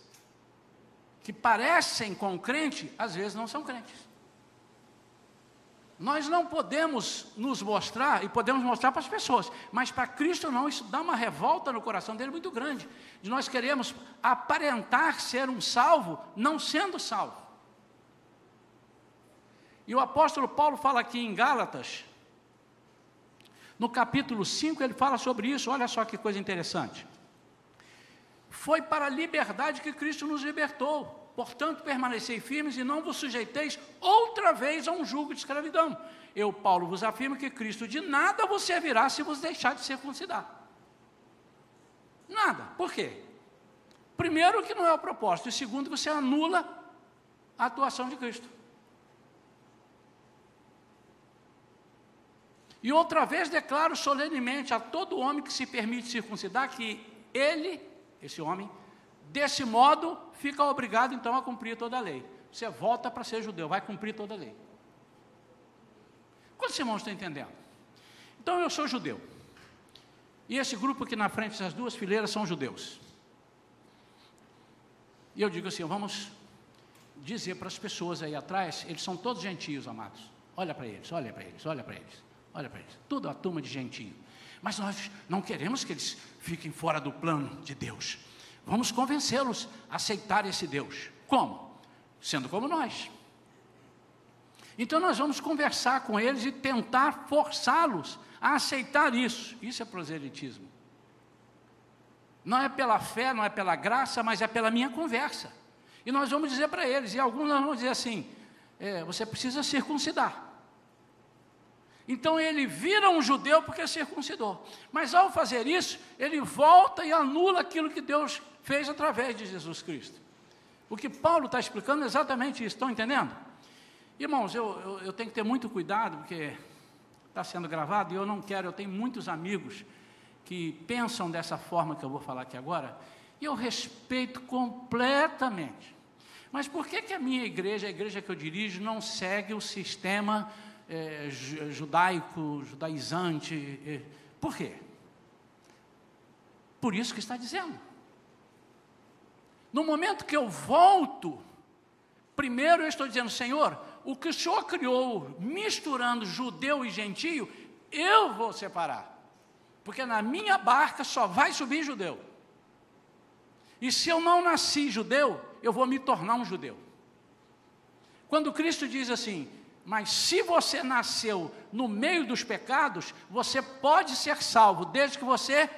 que 1.23 1.33
parecem 1.33 2.15
com 2.15 2.39
crente, 2.39 2.93
às 2.99 3.15
vezes 3.15 3.35
não 3.35 3.47
são 3.47 3.63
crentes. 3.63 4.09
Nós 5.99 6.29
não 6.29 6.47
podemos 6.47 7.27
nos 7.37 7.61
mostrar, 7.61 8.25
e 8.25 8.29
podemos 8.29 8.63
mostrar 8.63 8.91
para 8.91 9.01
as 9.01 9.09
pessoas, 9.09 9.53
mas 9.71 9.91
para 9.91 10.07
Cristo 10.07 10.51
não, 10.51 10.67
isso 10.67 10.85
dá 10.85 11.03
uma 11.03 11.15
revolta 11.15 11.71
no 11.71 11.83
coração 11.83 12.17
dele 12.17 12.31
muito 12.31 12.51
grande. 12.51 12.89
De 13.21 13.29
nós 13.29 13.49
queremos 13.49 13.95
aparentar 14.23 15.21
ser 15.21 15.51
um 15.51 15.61
salvo, 15.61 16.19
não 16.35 16.59
sendo 16.59 16.99
salvo. 16.99 17.50
E 19.91 19.95
o 19.95 19.99
apóstolo 19.99 20.47
Paulo 20.47 20.77
fala 20.77 21.01
aqui 21.01 21.19
em 21.19 21.35
Gálatas, 21.35 22.05
no 23.77 23.89
capítulo 23.89 24.45
5, 24.45 24.81
ele 24.85 24.95
fala 24.95 25.19
sobre 25.19 25.49
isso, 25.49 25.69
olha 25.69 25.89
só 25.89 26.05
que 26.05 26.17
coisa 26.17 26.39
interessante. 26.39 27.05
Foi 28.49 28.81
para 28.81 29.07
a 29.07 29.09
liberdade 29.09 29.81
que 29.81 29.93
Cristo 29.93 30.29
nos 30.29 30.43
libertou. 30.43 31.33
Portanto, 31.35 31.83
permanecei 31.83 32.39
firmes 32.39 32.77
e 32.77 32.85
não 32.85 33.03
vos 33.03 33.17
sujeiteis 33.17 33.81
outra 34.01 34.53
vez 34.53 34.87
a 34.87 34.93
um 34.93 35.05
jugo 35.05 35.35
de 35.35 35.41
escravidão. 35.41 36.01
Eu, 36.37 36.53
Paulo, 36.53 36.87
vos 36.87 37.03
afirmo 37.03 37.35
que 37.35 37.51
Cristo 37.51 37.89
de 37.89 38.01
nada 38.01 38.47
vos 38.47 38.63
servirá 38.63 39.09
se 39.09 39.25
vos 39.25 39.41
deixar 39.41 39.75
de 39.75 39.81
circuncidar. 39.81 40.69
Nada. 42.29 42.63
Por 42.77 42.93
quê? 42.93 43.25
Primeiro, 44.17 44.63
que 44.63 44.73
não 44.73 44.87
é 44.87 44.93
o 44.93 44.99
propósito. 44.99 45.49
E 45.49 45.53
segundo, 45.53 45.91
que 45.91 45.99
você 45.99 46.09
anula 46.09 46.81
a 47.59 47.65
atuação 47.65 48.09
de 48.09 48.15
Cristo. 48.15 48.60
E 52.83 52.93
outra 52.93 53.25
vez 53.27 53.49
declaro 53.49 53.95
solenemente 53.95 54.73
a 54.73 54.81
todo 54.81 55.19
homem 55.19 55.43
que 55.43 55.53
se 55.53 55.67
permite 55.67 56.09
circuncidar 56.09 56.71
que 56.71 57.05
ele, 57.35 57.81
esse 58.23 58.41
homem, 58.41 58.71
desse 59.29 59.65
modo 59.65 60.19
fica 60.35 60.65
obrigado 60.65 61.15
então 61.15 61.37
a 61.37 61.43
cumprir 61.43 61.77
toda 61.77 61.99
a 61.99 62.01
lei. 62.01 62.25
Você 62.51 62.69
volta 62.69 63.11
para 63.11 63.23
ser 63.23 63.43
judeu, 63.43 63.69
vai 63.69 63.81
cumprir 63.81 64.15
toda 64.15 64.35
a 64.35 64.37
lei. 64.37 64.55
Quantos 66.57 66.79
irmãos 66.79 66.99
estão 66.99 67.13
entendendo? 67.13 67.53
Então 68.41 68.59
eu 68.61 68.71
sou 68.71 68.89
judeu. 68.89 69.21
E 70.49 70.59
esse 70.59 70.75
grupo 70.75 71.05
aqui 71.05 71.15
na 71.15 71.29
frente, 71.29 71.53
essas 71.53 71.73
duas 71.73 71.95
fileiras, 71.95 72.31
são 72.31 72.45
judeus. 72.47 72.99
E 75.37 75.43
eu 75.43 75.49
digo 75.49 75.69
assim: 75.69 75.85
vamos 75.85 76.31
dizer 77.19 77.55
para 77.57 77.69
as 77.69 77.79
pessoas 77.79 78.23
aí 78.23 78.35
atrás, 78.35 78.85
eles 78.89 79.03
são 79.03 79.17
todos 79.17 79.43
gentios, 79.43 79.87
amados. 79.87 80.21
Olha 80.57 80.75
para 80.75 80.87
eles, 80.87 81.13
olha 81.13 81.33
para 81.33 81.45
eles, 81.45 81.65
olha 81.65 81.85
para 81.85 81.95
eles. 81.95 82.30
Olha 82.53 82.69
para 82.69 82.81
eles, 82.81 82.99
toda 83.09 83.31
a 83.31 83.35
turma 83.35 83.63
de 83.63 83.69
gentil. 83.69 84.13
Mas 84.61 84.79
nós 84.79 85.11
não 85.29 85.41
queremos 85.41 85.85
que 85.85 85.93
eles 85.93 86.17
fiquem 86.41 86.71
fora 86.71 87.01
do 87.01 87.13
plano 87.13 87.61
de 87.63 87.75
Deus. 87.75 88.19
Vamos 88.67 88.93
convencê-los 88.93 89.69
a 89.89 89.97
aceitar 89.97 90.45
esse 90.47 90.67
Deus. 90.67 91.11
Como? 91.27 91.79
Sendo 92.21 92.49
como 92.49 92.69
nós. 92.69 93.11
Então 94.79 95.01
nós 95.01 95.19
vamos 95.19 95.41
conversar 95.41 96.03
com 96.03 96.19
eles 96.19 96.45
e 96.45 96.53
tentar 96.53 97.27
forçá-los 97.29 98.19
a 98.41 98.55
aceitar 98.55 99.15
isso. 99.15 99.57
Isso 99.63 99.83
é 99.83 99.87
proselitismo. 99.87 100.69
Não 102.45 102.59
é 102.59 102.69
pela 102.69 102.99
fé, 102.99 103.33
não 103.33 103.45
é 103.45 103.49
pela 103.49 103.77
graça, 103.77 104.23
mas 104.23 104.41
é 104.41 104.47
pela 104.47 104.71
minha 104.71 104.89
conversa. 104.91 105.53
E 106.05 106.11
nós 106.11 106.31
vamos 106.31 106.51
dizer 106.51 106.69
para 106.69 106.89
eles, 106.89 107.15
e 107.15 107.19
alguns 107.19 107.49
nós 107.49 107.61
vamos 107.61 107.77
dizer 107.77 107.91
assim: 107.91 108.29
é, 108.79 109.05
você 109.05 109.27
precisa 109.27 109.63
circuncidar. 109.63 110.50
Então 112.09 112.41
ele 112.41 112.67
vira 112.67 113.11
um 113.11 113.23
judeu 113.23 113.63
porque 113.63 113.87
circuncidou. 113.87 114.67
Mas 114.91 115.15
ao 115.15 115.31
fazer 115.31 115.67
isso, 115.67 115.99
ele 116.19 116.41
volta 116.41 117.05
e 117.05 117.13
anula 117.13 117.61
aquilo 117.61 117.91
que 117.91 118.01
Deus 118.01 118.43
fez 118.63 118.89
através 118.89 119.37
de 119.37 119.47
Jesus 119.47 119.83
Cristo. 119.83 120.21
O 120.89 120.97
que 120.97 121.09
Paulo 121.09 121.47
está 121.47 121.61
explicando 121.61 122.03
é 122.03 122.07
exatamente 122.07 122.65
isso, 122.65 122.75
estão 122.75 122.91
entendendo? 122.91 123.35
Irmãos, 124.19 124.55
eu, 124.55 124.81
eu, 124.81 124.99
eu 125.07 125.13
tenho 125.13 125.29
que 125.29 125.35
ter 125.35 125.45
muito 125.45 125.71
cuidado, 125.71 126.19
porque 126.19 126.53
está 127.29 127.45
sendo 127.45 127.69
gravado 127.69 128.13
e 128.13 128.17
eu 128.17 128.27
não 128.27 128.43
quero, 128.43 128.69
eu 128.69 128.73
tenho 128.73 128.91
muitos 128.91 129.29
amigos 129.29 129.85
que 130.45 130.73
pensam 130.87 131.31
dessa 131.31 131.57
forma 131.57 131.95
que 131.95 132.05
eu 132.05 132.11
vou 132.11 132.21
falar 132.21 132.43
aqui 132.43 132.57
agora, 132.57 132.99
e 133.41 133.45
eu 133.45 133.55
respeito 133.55 134.41
completamente. 134.43 135.95
Mas 136.53 136.67
por 136.67 136.87
que, 136.87 137.01
que 137.03 137.13
a 137.13 137.21
minha 137.21 137.45
igreja, 137.45 137.87
a 137.87 137.91
igreja 137.91 138.21
que 138.21 138.29
eu 138.29 138.35
dirijo, 138.35 138.83
não 138.83 139.01
segue 139.01 139.55
o 139.55 139.61
sistema 139.61 140.51
é, 140.91 141.31
judaico, 141.31 142.65
judaizante. 142.65 143.81
É, 143.87 144.01
por 144.41 144.57
quê? 144.57 144.75
Por 146.81 146.95
isso 146.95 147.15
que 147.15 147.21
está 147.21 147.37
dizendo. 147.37 147.79
No 149.73 149.85
momento 149.85 150.25
que 150.25 150.37
eu 150.37 150.49
volto, 150.49 151.39
primeiro 152.35 152.83
eu 152.83 152.89
estou 152.89 153.07
dizendo, 153.07 153.31
Senhor, 153.31 153.79
o 154.05 154.17
que 154.17 154.29
o 154.29 154.35
Senhor 154.35 154.65
criou 154.65 155.37
misturando 155.39 156.27
judeu 156.27 156.85
e 156.85 156.91
gentio, 156.91 157.49
eu 157.93 158.35
vou 158.35 158.53
separar. 158.53 159.19
Porque 159.85 160.05
na 160.05 160.21
minha 160.21 160.59
barca 160.59 161.05
só 161.05 161.27
vai 161.27 161.53
subir 161.53 161.85
judeu. 161.85 162.19
E 163.81 163.93
se 163.93 164.09
eu 164.11 164.21
não 164.21 164.43
nasci 164.43 164.91
judeu, 164.91 165.41
eu 165.63 165.73
vou 165.73 165.87
me 165.87 165.99
tornar 165.99 166.35
um 166.35 166.45
judeu. 166.45 166.77
Quando 168.29 168.53
Cristo 168.53 168.87
diz 168.89 169.09
assim: 169.09 169.49
mas 169.85 170.11
se 170.11 170.43
você 170.43 170.83
nasceu 170.83 171.55
no 171.73 171.89
meio 171.89 172.27
dos 172.27 172.45
pecados, 172.45 173.15
você 173.29 173.63
pode 173.63 174.15
ser 174.17 174.43
salvo, 174.43 174.85
desde 174.85 175.19
que 175.19 175.25
você 175.25 175.69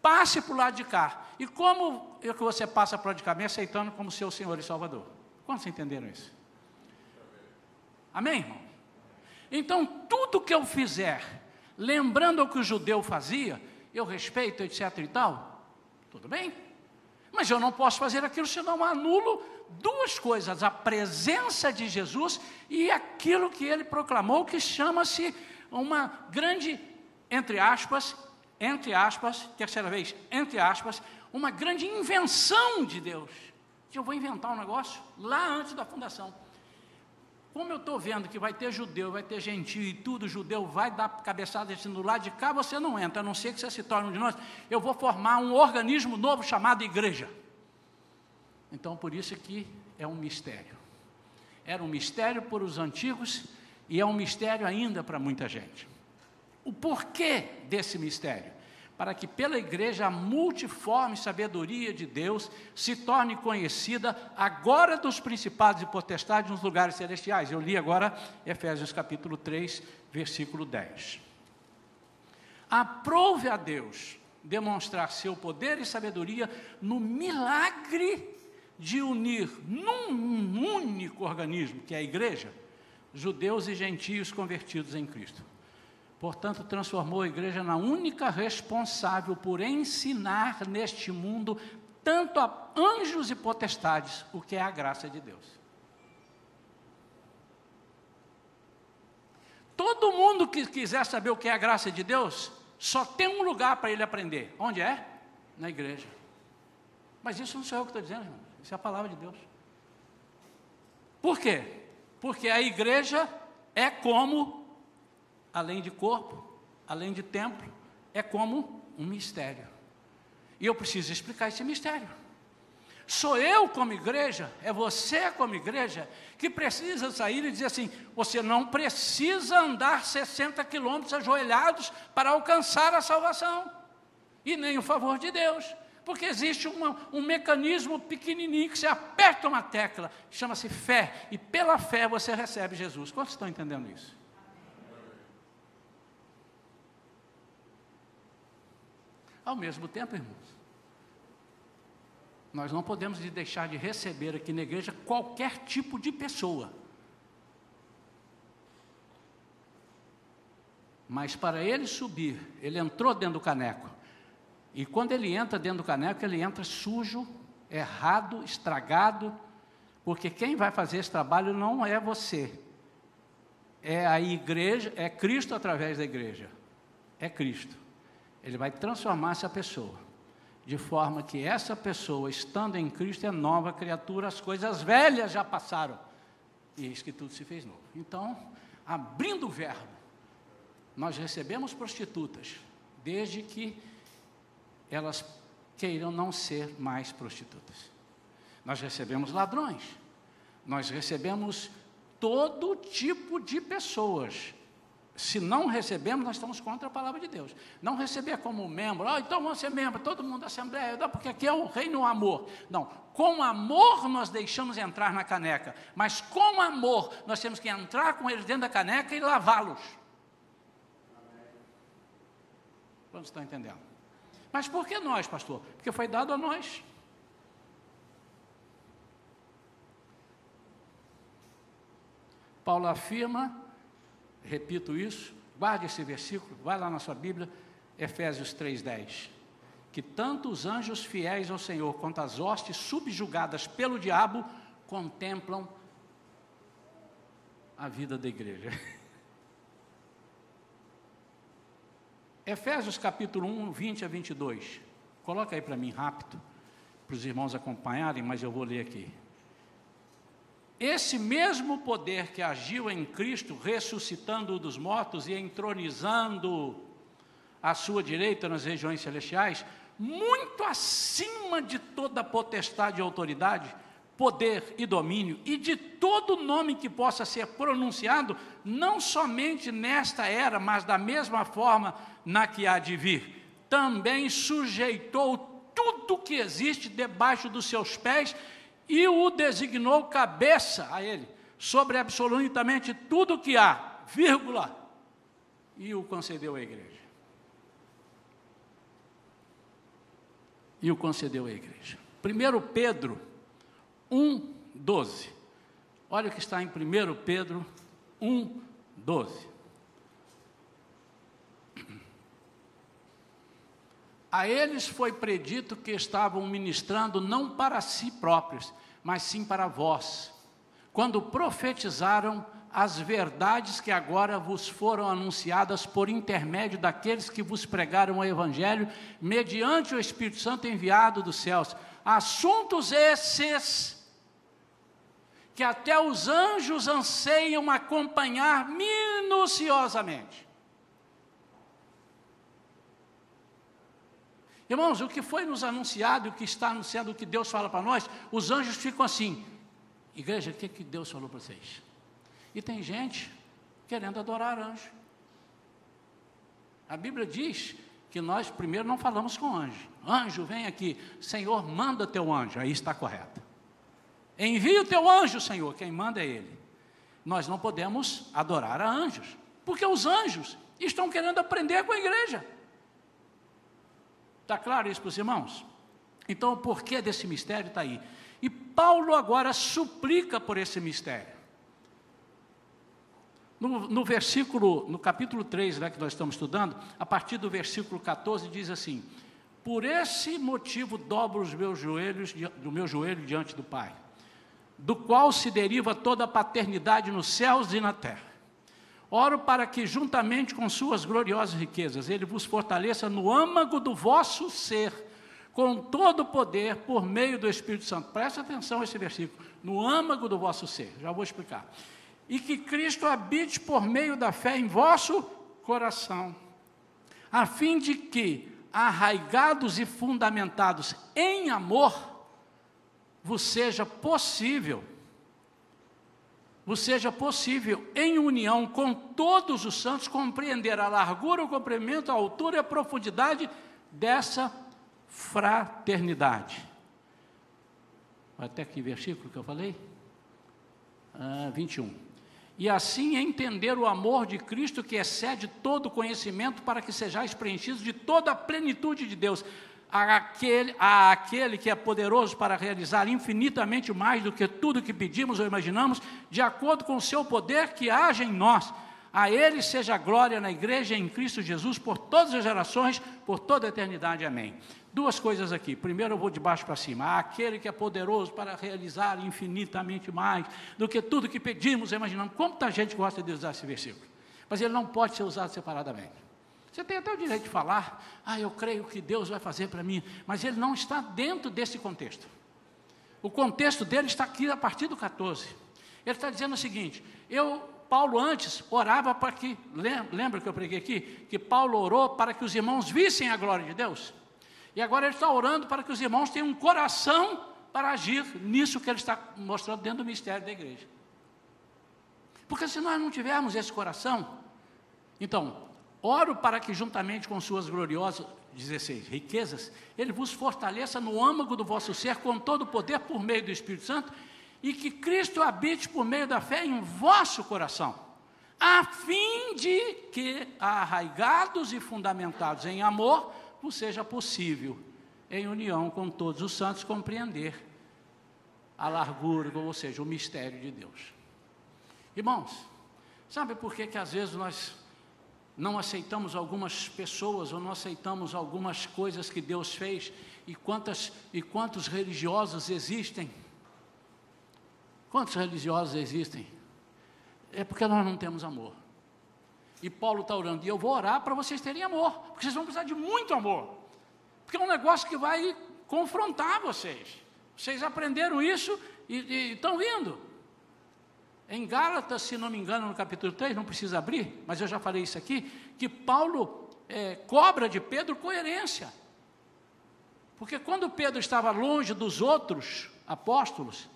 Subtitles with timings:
[0.00, 1.26] passe para o lado de cá.
[1.38, 3.34] E como é que você passa para o lado de cá?
[3.34, 5.06] Me aceitando como seu Senhor e Salvador.
[5.46, 6.32] Quantos entenderam isso?
[8.12, 8.58] Amém, irmão?
[9.50, 11.22] Então, tudo que eu fizer,
[11.76, 13.60] lembrando o que o judeu fazia,
[13.92, 15.64] eu respeito, etc e tal,
[16.10, 16.52] tudo bem.
[17.34, 19.42] Mas eu não posso fazer aquilo senão anulo
[19.80, 25.34] duas coisas: a presença de Jesus e aquilo que ele proclamou, que chama-se
[25.70, 26.80] uma grande,
[27.30, 28.16] entre aspas,
[28.60, 33.30] entre aspas, terceira vez, entre aspas, uma grande invenção de Deus.
[33.90, 36.32] Que eu vou inventar um negócio lá antes da fundação.
[37.54, 40.90] Como eu estou vendo que vai ter judeu, vai ter gentio e tudo, judeu vai
[40.90, 43.84] dar cabeçada do lado de cá, você não entra, a não ser que você se
[43.84, 44.34] torne um de nós.
[44.68, 47.30] Eu vou formar um organismo novo chamado igreja.
[48.72, 50.76] Então, por isso que é um mistério.
[51.64, 53.44] Era um mistério para os antigos
[53.88, 55.86] e é um mistério ainda para muita gente.
[56.64, 58.52] O porquê desse mistério?
[58.96, 65.82] Para que pela igreja a multiforme sabedoria de Deus se torne conhecida agora dos principados
[65.82, 67.50] e potestades nos lugares celestiais.
[67.50, 71.20] Eu li agora Efésios capítulo 3, versículo 10.
[72.70, 76.48] Aprove a Deus demonstrar seu poder e sabedoria
[76.80, 78.34] no milagre
[78.78, 82.52] de unir num único organismo, que é a igreja,
[83.12, 85.42] judeus e gentios convertidos em Cristo.
[86.18, 91.60] Portanto, transformou a igreja na única responsável por ensinar neste mundo
[92.02, 95.44] tanto a anjos e potestades o que é a graça de Deus.
[99.76, 103.42] Todo mundo que quiser saber o que é a graça de Deus, só tem um
[103.42, 104.54] lugar para ele aprender.
[104.58, 105.04] Onde é?
[105.58, 106.06] Na igreja.
[107.22, 108.40] Mas isso não sou eu que estou dizendo, irmão.
[108.62, 109.36] Isso é a palavra de Deus.
[111.20, 111.82] Por quê?
[112.20, 113.28] Porque a igreja
[113.74, 114.63] é como,
[115.54, 116.44] além de corpo,
[116.86, 117.72] além de templo,
[118.12, 119.68] é como um mistério.
[120.58, 122.08] E eu preciso explicar esse mistério.
[123.06, 128.42] Sou eu como igreja, é você como igreja, que precisa sair e dizer assim: você
[128.42, 133.70] não precisa andar 60 quilômetros ajoelhados para alcançar a salvação,
[134.44, 135.76] e nem o favor de Deus.
[136.02, 141.78] Porque existe uma, um mecanismo pequenininho que você aperta uma tecla, chama-se fé, e pela
[141.78, 143.10] fé você recebe Jesus.
[143.10, 144.23] Quantos estão entendendo isso?
[149.44, 150.54] Ao mesmo tempo, irmãos,
[152.52, 156.72] nós não podemos deixar de receber aqui na igreja qualquer tipo de pessoa.
[161.08, 163.90] Mas para ele subir, ele entrou dentro do caneco.
[164.72, 167.26] E quando ele entra dentro do caneco, ele entra sujo,
[167.70, 169.34] errado, estragado,
[170.04, 172.58] porque quem vai fazer esse trabalho não é você.
[173.82, 176.48] É a igreja, é Cristo através da igreja.
[177.18, 177.83] É Cristo.
[178.44, 179.98] Ele vai transformar essa pessoa,
[180.66, 185.42] de forma que essa pessoa, estando em Cristo, é nova criatura, as coisas velhas já
[185.42, 185.98] passaram,
[186.76, 187.80] e eis que tudo se fez novo.
[187.96, 188.38] Então,
[188.86, 189.88] abrindo o verbo,
[190.94, 192.56] nós recebemos prostitutas,
[193.02, 193.76] desde que
[194.90, 195.24] elas
[195.78, 197.90] queiram não ser mais prostitutas.
[198.62, 199.82] Nós recebemos ladrões,
[200.66, 201.70] nós recebemos
[202.20, 204.54] todo tipo de pessoas,
[205.16, 207.54] se não recebemos, nós estamos contra a palavra de Deus.
[207.80, 211.46] Não receber como membro, oh, então vamos ser membro, todo mundo da Assembleia, porque aqui
[211.46, 212.48] é o reino amor.
[212.68, 218.14] Não, com amor nós deixamos entrar na caneca, mas com amor nós temos que entrar
[218.14, 219.80] com eles dentro da caneca e lavá-los.
[223.12, 223.78] Quantos estão entendendo?
[224.52, 225.60] Mas por que nós, pastor?
[225.76, 226.82] Porque foi dado a nós.
[232.64, 233.63] Paulo afirma
[234.44, 237.48] repito isso, guarde esse versículo, vai lá na sua Bíblia,
[237.98, 239.30] Efésios 3,10.
[239.90, 244.44] Que tanto os anjos fiéis ao Senhor quanto as hostes subjugadas pelo diabo
[244.86, 245.68] contemplam
[247.78, 248.70] a vida da igreja.
[252.46, 254.80] Efésios capítulo 1, 20 a 22.
[255.22, 256.38] Coloca aí para mim rápido,
[257.06, 259.10] para os irmãos acompanharem, mas eu vou ler aqui.
[260.78, 266.76] Esse mesmo poder que agiu em Cristo, ressuscitando-o dos mortos e entronizando
[267.62, 269.64] à sua direita nas regiões celestiais,
[269.98, 273.74] muito acima de toda potestade e autoridade,
[274.16, 280.58] poder e domínio, e de todo nome que possa ser pronunciado, não somente nesta era,
[280.58, 283.42] mas da mesma forma na que há de vir.
[283.68, 288.34] Também sujeitou tudo que existe debaixo dos seus pés
[288.88, 291.26] e o designou cabeça a ele,
[291.58, 294.74] sobre absolutamente tudo que há, vírgula,
[295.76, 297.02] e o concedeu à igreja.
[300.82, 301.98] E o concedeu à igreja.
[302.22, 303.20] 1 Pedro
[304.10, 305.30] 1, 12.
[306.10, 306.70] Olha o que está em 1
[307.24, 307.64] Pedro
[308.20, 308.60] 1,
[308.96, 309.53] 12.
[314.36, 320.32] A eles foi predito que estavam ministrando não para si próprios, mas sim para vós,
[320.92, 328.18] quando profetizaram as verdades que agora vos foram anunciadas por intermédio daqueles que vos pregaram
[328.18, 328.88] o Evangelho,
[329.20, 331.76] mediante o Espírito Santo enviado dos céus.
[332.04, 334.04] Assuntos esses
[335.54, 340.43] que até os anjos anseiam acompanhar minuciosamente.
[344.68, 347.82] Irmãos, o que foi nos anunciado, o que está anunciado, o que Deus fala para
[347.82, 349.44] nós, os anjos ficam assim:
[350.14, 351.82] Igreja, o que, que Deus falou para vocês?
[352.54, 353.30] E tem gente
[353.88, 354.90] querendo adorar anjo.
[356.88, 357.74] A Bíblia diz
[358.10, 359.88] que nós primeiro não falamos com anjo.
[360.06, 360.96] Anjo, vem aqui.
[361.20, 362.60] Senhor, manda teu anjo.
[362.60, 363.42] Aí está correto.
[364.38, 365.74] Envia o teu anjo, Senhor.
[365.74, 366.58] Quem manda é Ele.
[367.24, 372.44] Nós não podemos adorar a anjos, porque os anjos estão querendo aprender com a igreja.
[374.44, 375.64] Está claro isso para os irmãos?
[376.28, 377.98] Então, o porquê desse mistério está aí.
[378.42, 381.32] E Paulo agora suplica por esse mistério.
[383.58, 387.98] No, no, versículo, no capítulo 3, né, que nós estamos estudando, a partir do versículo
[387.98, 389.02] 14, diz assim:
[389.62, 393.94] Por esse motivo dobro os meus joelhos, do meu joelho diante do Pai,
[394.76, 398.33] do qual se deriva toda a paternidade nos céus e na terra
[399.10, 404.50] Oro para que, juntamente com suas gloriosas riquezas, ele vos fortaleça no âmago do vosso
[404.50, 404.92] ser,
[405.52, 408.10] com todo o poder, por meio do Espírito Santo.
[408.12, 409.46] Preste atenção a esse versículo.
[409.62, 410.92] No âmago do vosso ser.
[411.00, 411.64] Já vou explicar.
[412.28, 415.22] E que Cristo habite por meio da fé em vosso
[415.62, 416.34] coração,
[417.30, 421.94] a fim de que, arraigados e fundamentados em amor,
[423.22, 424.82] vos seja possível
[426.66, 432.14] vos seja possível, em união com todos os santos, compreender a largura, o comprimento, a
[432.14, 433.48] altura e a profundidade
[433.90, 434.52] dessa
[435.06, 436.66] fraternidade.
[438.38, 439.76] Até que versículo que eu falei?
[441.14, 441.94] Ah, 21.
[442.56, 447.82] E assim entender o amor de Cristo que excede todo conhecimento, para que sejais preenchidos
[447.82, 449.44] de toda a plenitude de Deus
[449.94, 455.46] àquele, àquele que é poderoso para realizar infinitamente mais do que tudo que pedimos ou
[455.46, 458.74] imaginamos, de acordo com o seu poder que age em nós.
[459.12, 463.38] A Ele seja a glória na igreja em Cristo Jesus por todas as gerações, por
[463.38, 464.24] toda a eternidade.
[464.24, 464.56] Amém.
[464.92, 465.76] Duas coisas aqui.
[465.76, 467.16] Primeiro eu vou de baixo para cima.
[467.16, 470.44] Aquele que é poderoso para realizar infinitamente mais
[470.76, 472.34] do que tudo que pedimos imaginamos.
[472.34, 474.04] Quanta gente gosta de usar esse versículo?
[474.50, 476.24] Mas ele não pode ser usado separadamente.
[476.74, 479.80] Você tem até o direito de falar, ah, eu creio que Deus vai fazer para
[479.80, 482.26] mim, mas ele não está dentro desse contexto.
[483.22, 485.46] O contexto dele está aqui a partir do 14.
[486.04, 489.56] Ele está dizendo o seguinte: eu, Paulo antes orava para que,
[490.10, 491.00] lembra que eu preguei aqui?
[491.30, 494.12] Que Paulo orou para que os irmãos vissem a glória de Deus.
[494.74, 498.80] E agora ele está orando para que os irmãos tenham um coração para agir nisso
[498.80, 500.88] que ele está mostrando dentro do mistério da igreja.
[502.48, 504.40] Porque se nós não tivermos esse coração,
[505.20, 505.72] então,
[506.06, 511.64] Oro para que, juntamente com suas gloriosas 16 riquezas, ele vos fortaleça no âmago do
[511.64, 514.12] vosso ser com todo o poder por meio do Espírito Santo
[514.62, 517.98] e que Cristo habite por meio da fé em vosso coração,
[518.60, 524.78] a fim de que, arraigados e fundamentados em amor, vos seja possível,
[525.30, 527.54] em união com todos os santos, compreender
[528.76, 531.14] a largura, ou seja, o mistério de Deus.
[532.14, 532.54] Irmãos,
[533.30, 534.83] sabe por que, que às vezes nós
[535.56, 540.12] não aceitamos algumas pessoas ou não aceitamos algumas coisas que Deus fez
[540.46, 543.30] e quantas e quantos religiosos existem?
[545.10, 546.46] Quantos religiosos existem?
[547.52, 548.72] É porque nós não temos amor.
[549.80, 552.64] E Paulo está orando, e eu vou orar para vocês terem amor, porque vocês vão
[552.64, 553.76] precisar de muito amor.
[554.44, 557.22] Porque é um negócio que vai confrontar vocês.
[557.56, 560.18] Vocês aprenderam isso e estão indo.
[561.48, 564.78] Em Gálatas, se não me engano, no capítulo 3, não precisa abrir, mas eu já
[564.78, 565.42] falei isso aqui,
[565.78, 568.92] que Paulo é, cobra de Pedro coerência.
[570.38, 573.88] Porque quando Pedro estava longe dos outros apóstolos,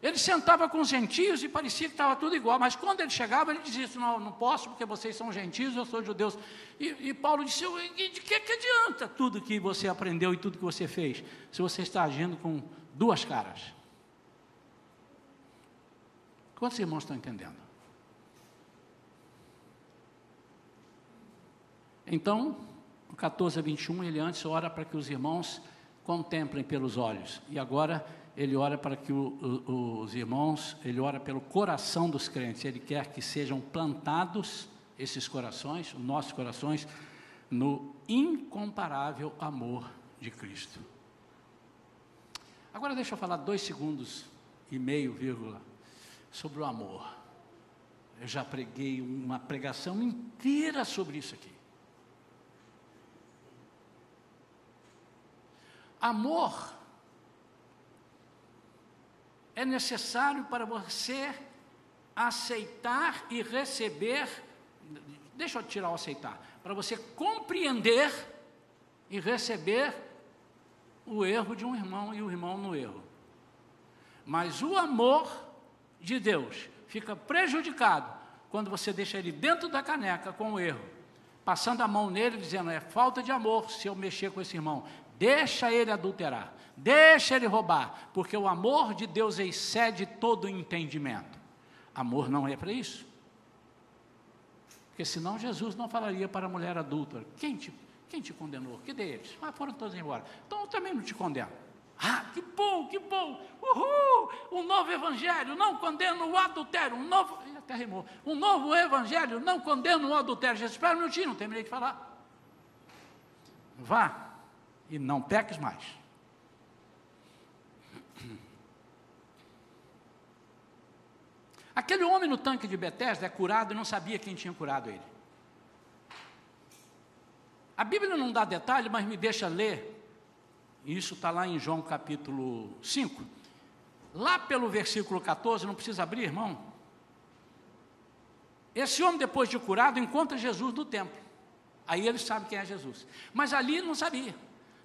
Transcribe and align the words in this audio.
ele 0.00 0.16
sentava 0.16 0.68
com 0.68 0.80
os 0.80 0.88
gentios 0.88 1.42
e 1.42 1.48
parecia 1.48 1.88
que 1.88 1.94
estava 1.94 2.14
tudo 2.14 2.36
igual, 2.36 2.58
mas 2.58 2.76
quando 2.76 3.00
ele 3.00 3.10
chegava, 3.10 3.50
ele 3.50 3.62
dizia: 3.62 3.88
Não, 3.96 4.20
não 4.20 4.32
posso, 4.32 4.68
porque 4.68 4.84
vocês 4.84 5.16
são 5.16 5.32
gentios, 5.32 5.74
eu 5.74 5.84
sou 5.84 6.04
judeus. 6.04 6.38
E, 6.78 7.08
e 7.08 7.14
Paulo 7.14 7.44
disse: 7.44 7.64
De 7.96 8.20
que, 8.20 8.38
que 8.38 8.52
adianta 8.52 9.08
tudo 9.08 9.40
que 9.40 9.58
você 9.58 9.88
aprendeu 9.88 10.32
e 10.32 10.36
tudo 10.36 10.58
que 10.58 10.64
você 10.64 10.86
fez, 10.86 11.24
se 11.50 11.60
você 11.60 11.82
está 11.82 12.04
agindo 12.04 12.36
com 12.36 12.62
duas 12.94 13.24
caras? 13.24 13.77
Quantos 16.58 16.78
irmãos 16.80 17.04
estão 17.04 17.16
entendendo? 17.16 17.54
Então, 22.04 22.56
o 23.08 23.14
14 23.14 23.60
a 23.60 23.62
21, 23.62 24.02
ele 24.02 24.18
antes 24.18 24.44
ora 24.44 24.68
para 24.68 24.84
que 24.84 24.96
os 24.96 25.08
irmãos 25.08 25.62
contemplem 26.02 26.64
pelos 26.64 26.96
olhos. 26.96 27.40
E 27.48 27.60
agora 27.60 28.04
ele 28.36 28.56
ora 28.56 28.76
para 28.76 28.96
que 28.96 29.12
o, 29.12 29.62
o, 29.68 30.00
os 30.00 30.16
irmãos, 30.16 30.76
ele 30.84 30.98
ora 30.98 31.20
pelo 31.20 31.40
coração 31.40 32.10
dos 32.10 32.28
crentes. 32.28 32.64
Ele 32.64 32.80
quer 32.80 33.12
que 33.12 33.22
sejam 33.22 33.60
plantados 33.60 34.68
esses 34.98 35.28
corações, 35.28 35.94
os 35.94 36.00
nossos 36.00 36.32
corações, 36.32 36.88
no 37.48 37.94
incomparável 38.08 39.32
amor 39.38 39.88
de 40.20 40.30
Cristo. 40.32 40.80
Agora 42.74 42.96
deixa 42.96 43.14
eu 43.14 43.18
falar 43.18 43.36
dois 43.36 43.60
segundos 43.60 44.24
e 44.72 44.78
meio, 44.78 45.12
vírgula, 45.12 45.67
sobre 46.30 46.60
o 46.60 46.64
amor. 46.64 47.06
Eu 48.20 48.26
já 48.26 48.44
preguei 48.44 49.00
uma 49.00 49.38
pregação 49.38 50.02
inteira 50.02 50.84
sobre 50.84 51.18
isso 51.18 51.34
aqui. 51.34 51.52
Amor 56.00 56.74
é 59.54 59.64
necessário 59.64 60.44
para 60.44 60.64
você 60.64 61.34
aceitar 62.14 63.26
e 63.30 63.42
receber. 63.42 64.28
Deixa 65.34 65.58
eu 65.58 65.62
tirar 65.64 65.90
o 65.90 65.94
aceitar. 65.94 66.40
Para 66.62 66.74
você 66.74 66.96
compreender 66.96 68.12
e 69.10 69.18
receber 69.18 69.94
o 71.04 71.24
erro 71.24 71.56
de 71.56 71.64
um 71.64 71.74
irmão 71.74 72.14
e 72.14 72.22
o 72.22 72.30
irmão 72.30 72.56
no 72.56 72.76
erro. 72.76 73.02
Mas 74.24 74.62
o 74.62 74.76
amor 74.76 75.47
de 76.00 76.18
Deus 76.18 76.68
fica 76.86 77.14
prejudicado 77.14 78.12
quando 78.50 78.70
você 78.70 78.92
deixa 78.92 79.18
ele 79.18 79.30
dentro 79.30 79.68
da 79.68 79.82
caneca 79.82 80.32
com 80.32 80.54
o 80.54 80.60
erro, 80.60 80.80
passando 81.44 81.82
a 81.82 81.88
mão 81.88 82.10
nele, 82.10 82.38
dizendo: 82.38 82.70
é 82.70 82.80
falta 82.80 83.22
de 83.22 83.30
amor 83.30 83.70
se 83.70 83.88
eu 83.88 83.94
mexer 83.94 84.30
com 84.30 84.40
esse 84.40 84.56
irmão. 84.56 84.84
Deixa 85.18 85.70
ele 85.72 85.90
adulterar, 85.90 86.52
deixa 86.76 87.36
ele 87.36 87.46
roubar, 87.46 88.10
porque 88.14 88.36
o 88.36 88.48
amor 88.48 88.94
de 88.94 89.06
Deus 89.06 89.38
excede 89.38 90.06
todo 90.06 90.44
o 90.44 90.48
entendimento. 90.48 91.38
Amor 91.94 92.28
não 92.28 92.46
é 92.46 92.56
para 92.56 92.72
isso. 92.72 93.06
Porque 94.90 95.04
senão 95.04 95.38
Jesus 95.38 95.74
não 95.76 95.88
falaria 95.88 96.28
para 96.28 96.46
a 96.46 96.48
mulher 96.48 96.78
adulta: 96.78 97.24
quem 97.36 97.56
te, 97.56 97.72
quem 98.08 98.20
te 98.20 98.32
condenou? 98.32 98.78
Que 98.84 98.92
deles? 98.92 99.36
Ah, 99.42 99.52
foram 99.52 99.72
todos 99.72 99.94
embora. 99.94 100.24
Então 100.46 100.62
eu 100.62 100.66
também 100.66 100.94
não 100.94 101.02
te 101.02 101.14
condeno. 101.14 101.50
Ah, 102.00 102.24
que 102.32 102.40
bom, 102.40 102.86
que 102.86 102.98
bom! 102.98 103.44
Uhul! 103.60 104.32
Um 104.52 104.62
novo 104.62 104.90
evangelho 104.92 105.56
não 105.56 105.76
condena 105.78 106.24
o 106.24 106.36
adultério. 106.36 106.96
Um 106.96 107.04
novo. 107.04 107.38
Até 107.56 107.74
rimou. 107.74 108.06
Um 108.24 108.34
novo 108.34 108.74
evangelho 108.74 109.40
não 109.40 109.60
condena 109.60 110.06
o 110.06 110.14
adultério. 110.14 110.56
Jesus, 110.56 110.72
espera 110.72 110.96
um 110.96 111.00
minutinho, 111.00 111.28
não 111.28 111.34
terminei 111.34 111.64
de 111.64 111.70
falar. 111.70 112.18
Vá 113.76 114.28
e 114.88 114.98
não 114.98 115.20
peques 115.20 115.58
mais. 115.58 115.98
Aquele 121.74 122.02
homem 122.02 122.28
no 122.28 122.36
tanque 122.36 122.66
de 122.66 122.76
Betesda 122.76 123.26
é 123.26 123.28
curado 123.28 123.72
e 123.72 123.76
não 123.76 123.84
sabia 123.84 124.18
quem 124.18 124.34
tinha 124.34 124.52
curado 124.52 124.90
ele. 124.90 125.00
A 127.76 127.84
Bíblia 127.84 128.16
não 128.16 128.32
dá 128.32 128.44
detalhe, 128.44 128.88
mas 128.88 129.04
me 129.04 129.16
deixa 129.16 129.46
ler 129.46 129.97
isso 130.96 131.14
está 131.14 131.30
lá 131.30 131.46
em 131.46 131.58
João 131.58 131.82
capítulo 131.82 132.74
5. 132.82 133.22
Lá 134.14 134.38
pelo 134.38 134.68
versículo 134.70 135.20
14, 135.20 135.66
não 135.66 135.74
precisa 135.74 136.02
abrir, 136.02 136.22
irmão. 136.22 136.58
Esse 138.74 139.02
homem, 139.02 139.18
depois 139.18 139.50
de 139.50 139.58
curado, 139.58 139.98
encontra 139.98 140.38
Jesus 140.38 140.72
no 140.72 140.84
templo. 140.84 141.16
Aí 141.86 142.08
ele 142.08 142.18
sabe 142.18 142.48
quem 142.48 142.58
é 142.58 142.64
Jesus. 142.64 143.06
Mas 143.34 143.52
ali 143.52 143.82
não 143.82 143.94
sabia. 143.94 144.34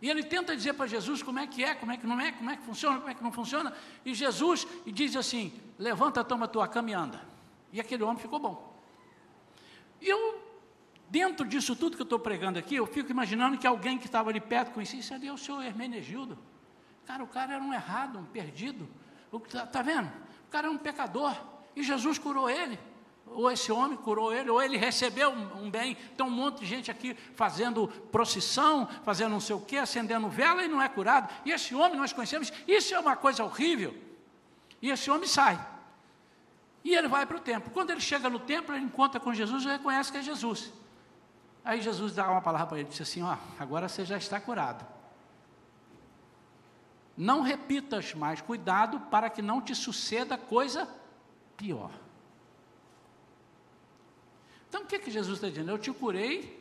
E 0.01 0.09
ele 0.09 0.23
tenta 0.23 0.53
dizer 0.53 0.73
para 0.73 0.87
Jesus 0.87 1.23
como 1.23 1.39
é 1.39 1.47
que 1.47 1.63
é, 1.63 1.73
como 1.73 1.93
é 1.93 1.97
que 1.97 2.05
não 2.05 2.19
é, 2.19 2.33
como 2.33 2.49
é 2.49 2.57
que 2.57 2.63
funciona, 2.63 2.97
como 2.97 3.09
é 3.09 3.13
que 3.13 3.23
não 3.23 3.31
funciona. 3.31 3.73
E 4.03 4.13
Jesus 4.13 4.67
diz 4.85 5.15
assim: 5.15 5.53
levanta, 5.79 6.21
toma 6.21 6.45
tua 6.45 6.67
cama 6.67 6.89
e 6.89 6.93
anda. 6.93 7.25
E 7.71 7.79
aquele 7.79 8.03
homem 8.03 8.17
ficou 8.17 8.39
bom. 8.39 8.77
E 10.01 10.09
eu 10.09 10.42
dentro 11.13 11.45
disso 11.45 11.75
tudo 11.75 11.95
que 11.95 12.01
eu 12.01 12.05
estou 12.05 12.17
pregando 12.17 12.57
aqui, 12.57 12.73
eu 12.73 12.87
fico 12.87 13.11
imaginando 13.11 13.55
que 13.55 13.67
alguém 13.67 13.99
que 13.99 14.07
estava 14.07 14.31
ali 14.31 14.41
perto 14.41 14.71
conhecia, 14.71 14.99
isso 14.99 15.13
ali 15.13 15.27
é 15.27 15.31
o 15.31 15.37
senhor 15.37 15.63
Hermenegildo. 15.63 16.39
Cara, 17.05 17.23
o 17.23 17.27
cara 17.27 17.53
era 17.53 17.63
um 17.63 17.71
errado, 17.71 18.17
um 18.17 18.25
perdido. 18.25 18.89
Está 19.45 19.67
tá 19.67 19.83
vendo? 19.83 20.11
O 20.47 20.49
cara 20.49 20.65
era 20.65 20.75
um 20.75 20.77
pecador. 20.77 21.35
E 21.75 21.83
Jesus 21.83 22.17
curou 22.17 22.49
ele. 22.49 22.79
Ou 23.27 23.51
esse 23.51 23.71
homem 23.71 23.95
curou 23.95 24.33
ele, 24.33 24.49
ou 24.49 24.59
ele 24.59 24.75
recebeu 24.75 25.29
um, 25.29 25.65
um 25.65 25.69
bem. 25.69 25.95
Tem 26.17 26.25
um 26.25 26.31
monte 26.31 26.61
de 26.61 26.65
gente 26.65 26.89
aqui 26.89 27.15
fazendo 27.35 27.87
procissão, 28.11 28.87
fazendo 29.03 29.33
não 29.33 29.39
sei 29.39 29.55
o 29.55 29.61
quê, 29.61 29.77
acendendo 29.77 30.27
vela 30.29 30.63
e 30.63 30.67
não 30.67 30.81
é 30.81 30.89
curado. 30.89 31.31
E 31.45 31.51
esse 31.51 31.75
homem 31.75 31.95
nós 31.95 32.11
conhecemos, 32.11 32.51
isso 32.67 32.95
é 32.95 32.99
uma 32.99 33.15
coisa 33.15 33.43
horrível. 33.43 33.95
E 34.81 34.89
esse 34.89 35.11
homem 35.11 35.27
sai. 35.27 35.63
E 36.83 36.95
ele 36.95 37.07
vai 37.07 37.27
para 37.27 37.37
o 37.37 37.39
templo. 37.39 37.69
Quando 37.71 37.91
ele 37.91 38.01
chega 38.01 38.31
no 38.31 38.39
templo, 38.39 38.73
ele 38.73 38.85
encontra 38.85 39.19
com 39.19 39.31
Jesus 39.31 39.63
e 39.63 39.67
reconhece 39.67 40.11
que 40.11 40.17
é 40.17 40.23
Jesus. 40.23 40.73
Aí 41.63 41.81
Jesus 41.81 42.13
dá 42.13 42.29
uma 42.29 42.41
palavra 42.41 42.67
para 42.67 42.79
ele, 42.79 42.89
disse 42.89 43.03
assim: 43.03 43.21
ó, 43.21 43.37
agora 43.57 43.87
você 43.87 44.03
já 44.03 44.17
está 44.17 44.39
curado. 44.39 44.85
Não 47.15 47.41
repitas 47.41 48.13
mais, 48.13 48.41
cuidado 48.41 48.99
para 48.99 49.29
que 49.29 49.41
não 49.41 49.61
te 49.61 49.73
suceda 49.73 50.37
coisa 50.37 50.87
pior. 51.55 51.91
Então 54.67 54.81
o 54.81 54.85
que, 54.85 54.99
que 54.99 55.11
Jesus 55.11 55.37
está 55.37 55.47
dizendo? 55.47 55.69
Eu 55.69 55.77
te 55.77 55.91
curei, 55.93 56.59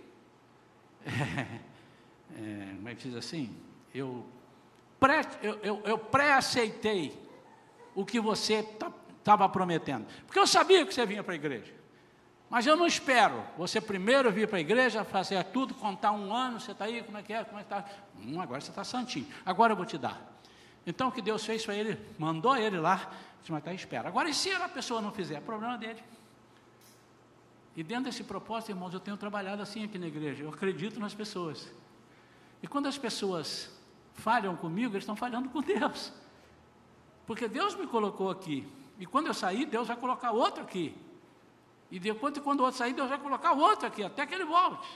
é, 1.06 2.74
como 2.76 2.88
é 2.88 2.94
que 2.94 3.08
diz 3.08 3.16
assim? 3.16 3.56
Eu, 3.94 4.24
pré, 5.00 5.22
eu, 5.42 5.58
eu, 5.62 5.82
eu 5.84 5.98
pré-aceitei 5.98 7.18
o 7.94 8.04
que 8.04 8.20
você 8.20 8.56
estava 8.56 9.44
tá, 9.44 9.48
prometendo, 9.48 10.06
porque 10.26 10.38
eu 10.38 10.46
sabia 10.46 10.86
que 10.86 10.92
você 10.94 11.04
vinha 11.06 11.24
para 11.24 11.32
a 11.32 11.36
igreja. 11.36 11.81
Mas 12.52 12.66
eu 12.66 12.76
não 12.76 12.86
espero 12.86 13.42
você 13.56 13.80
primeiro 13.80 14.30
vir 14.30 14.46
para 14.46 14.58
a 14.58 14.60
igreja, 14.60 15.02
fazer 15.04 15.42
tudo, 15.44 15.72
contar 15.72 16.12
um 16.12 16.34
ano, 16.34 16.60
você 16.60 16.72
está 16.72 16.84
aí, 16.84 17.02
como 17.02 17.16
é 17.16 17.22
que 17.22 17.32
é, 17.32 17.42
como 17.44 17.58
é 17.58 17.64
que 17.64 17.72
está? 17.72 17.82
Hum, 18.20 18.38
agora 18.42 18.60
você 18.60 18.68
está 18.68 18.84
santinho, 18.84 19.26
agora 19.42 19.72
eu 19.72 19.76
vou 19.76 19.86
te 19.86 19.96
dar. 19.96 20.20
Então 20.86 21.08
o 21.08 21.12
que 21.12 21.22
Deus 21.22 21.46
fez 21.46 21.64
foi 21.64 21.78
ele, 21.78 21.98
mandou 22.18 22.54
ele 22.54 22.78
lá, 22.78 23.10
disse, 23.40 23.50
mas 23.50 23.60
está 23.60 23.72
espera. 23.72 24.06
Agora, 24.06 24.28
e 24.28 24.34
se 24.34 24.52
a 24.52 24.68
pessoa 24.68 25.00
não 25.00 25.10
fizer? 25.10 25.36
É 25.36 25.40
problema 25.40 25.78
dele. 25.78 26.04
E 27.74 27.82
dentro 27.82 28.04
desse 28.04 28.22
propósito, 28.22 28.72
irmãos, 28.72 28.92
eu 28.92 29.00
tenho 29.00 29.16
trabalhado 29.16 29.62
assim 29.62 29.84
aqui 29.84 29.98
na 29.98 30.08
igreja, 30.08 30.44
eu 30.44 30.50
acredito 30.50 31.00
nas 31.00 31.14
pessoas. 31.14 31.72
E 32.62 32.66
quando 32.66 32.86
as 32.86 32.98
pessoas 32.98 33.70
falham 34.12 34.54
comigo, 34.56 34.92
eles 34.92 35.04
estão 35.04 35.16
falhando 35.16 35.48
com 35.48 35.62
Deus. 35.62 36.12
Porque 37.26 37.48
Deus 37.48 37.74
me 37.74 37.86
colocou 37.86 38.30
aqui. 38.30 38.70
E 38.98 39.06
quando 39.06 39.28
eu 39.28 39.32
sair, 39.32 39.64
Deus 39.64 39.88
vai 39.88 39.96
colocar 39.96 40.32
outro 40.32 40.62
aqui. 40.62 40.94
E 41.92 42.00
depois, 42.00 42.36
quando 42.38 42.60
o 42.60 42.62
outro 42.64 42.78
sair, 42.78 42.94
Deus 42.94 43.10
vai 43.10 43.18
colocar 43.18 43.52
o 43.52 43.58
outro 43.58 43.86
aqui, 43.86 44.02
até 44.02 44.24
que 44.24 44.34
ele 44.34 44.46
volte. 44.46 44.88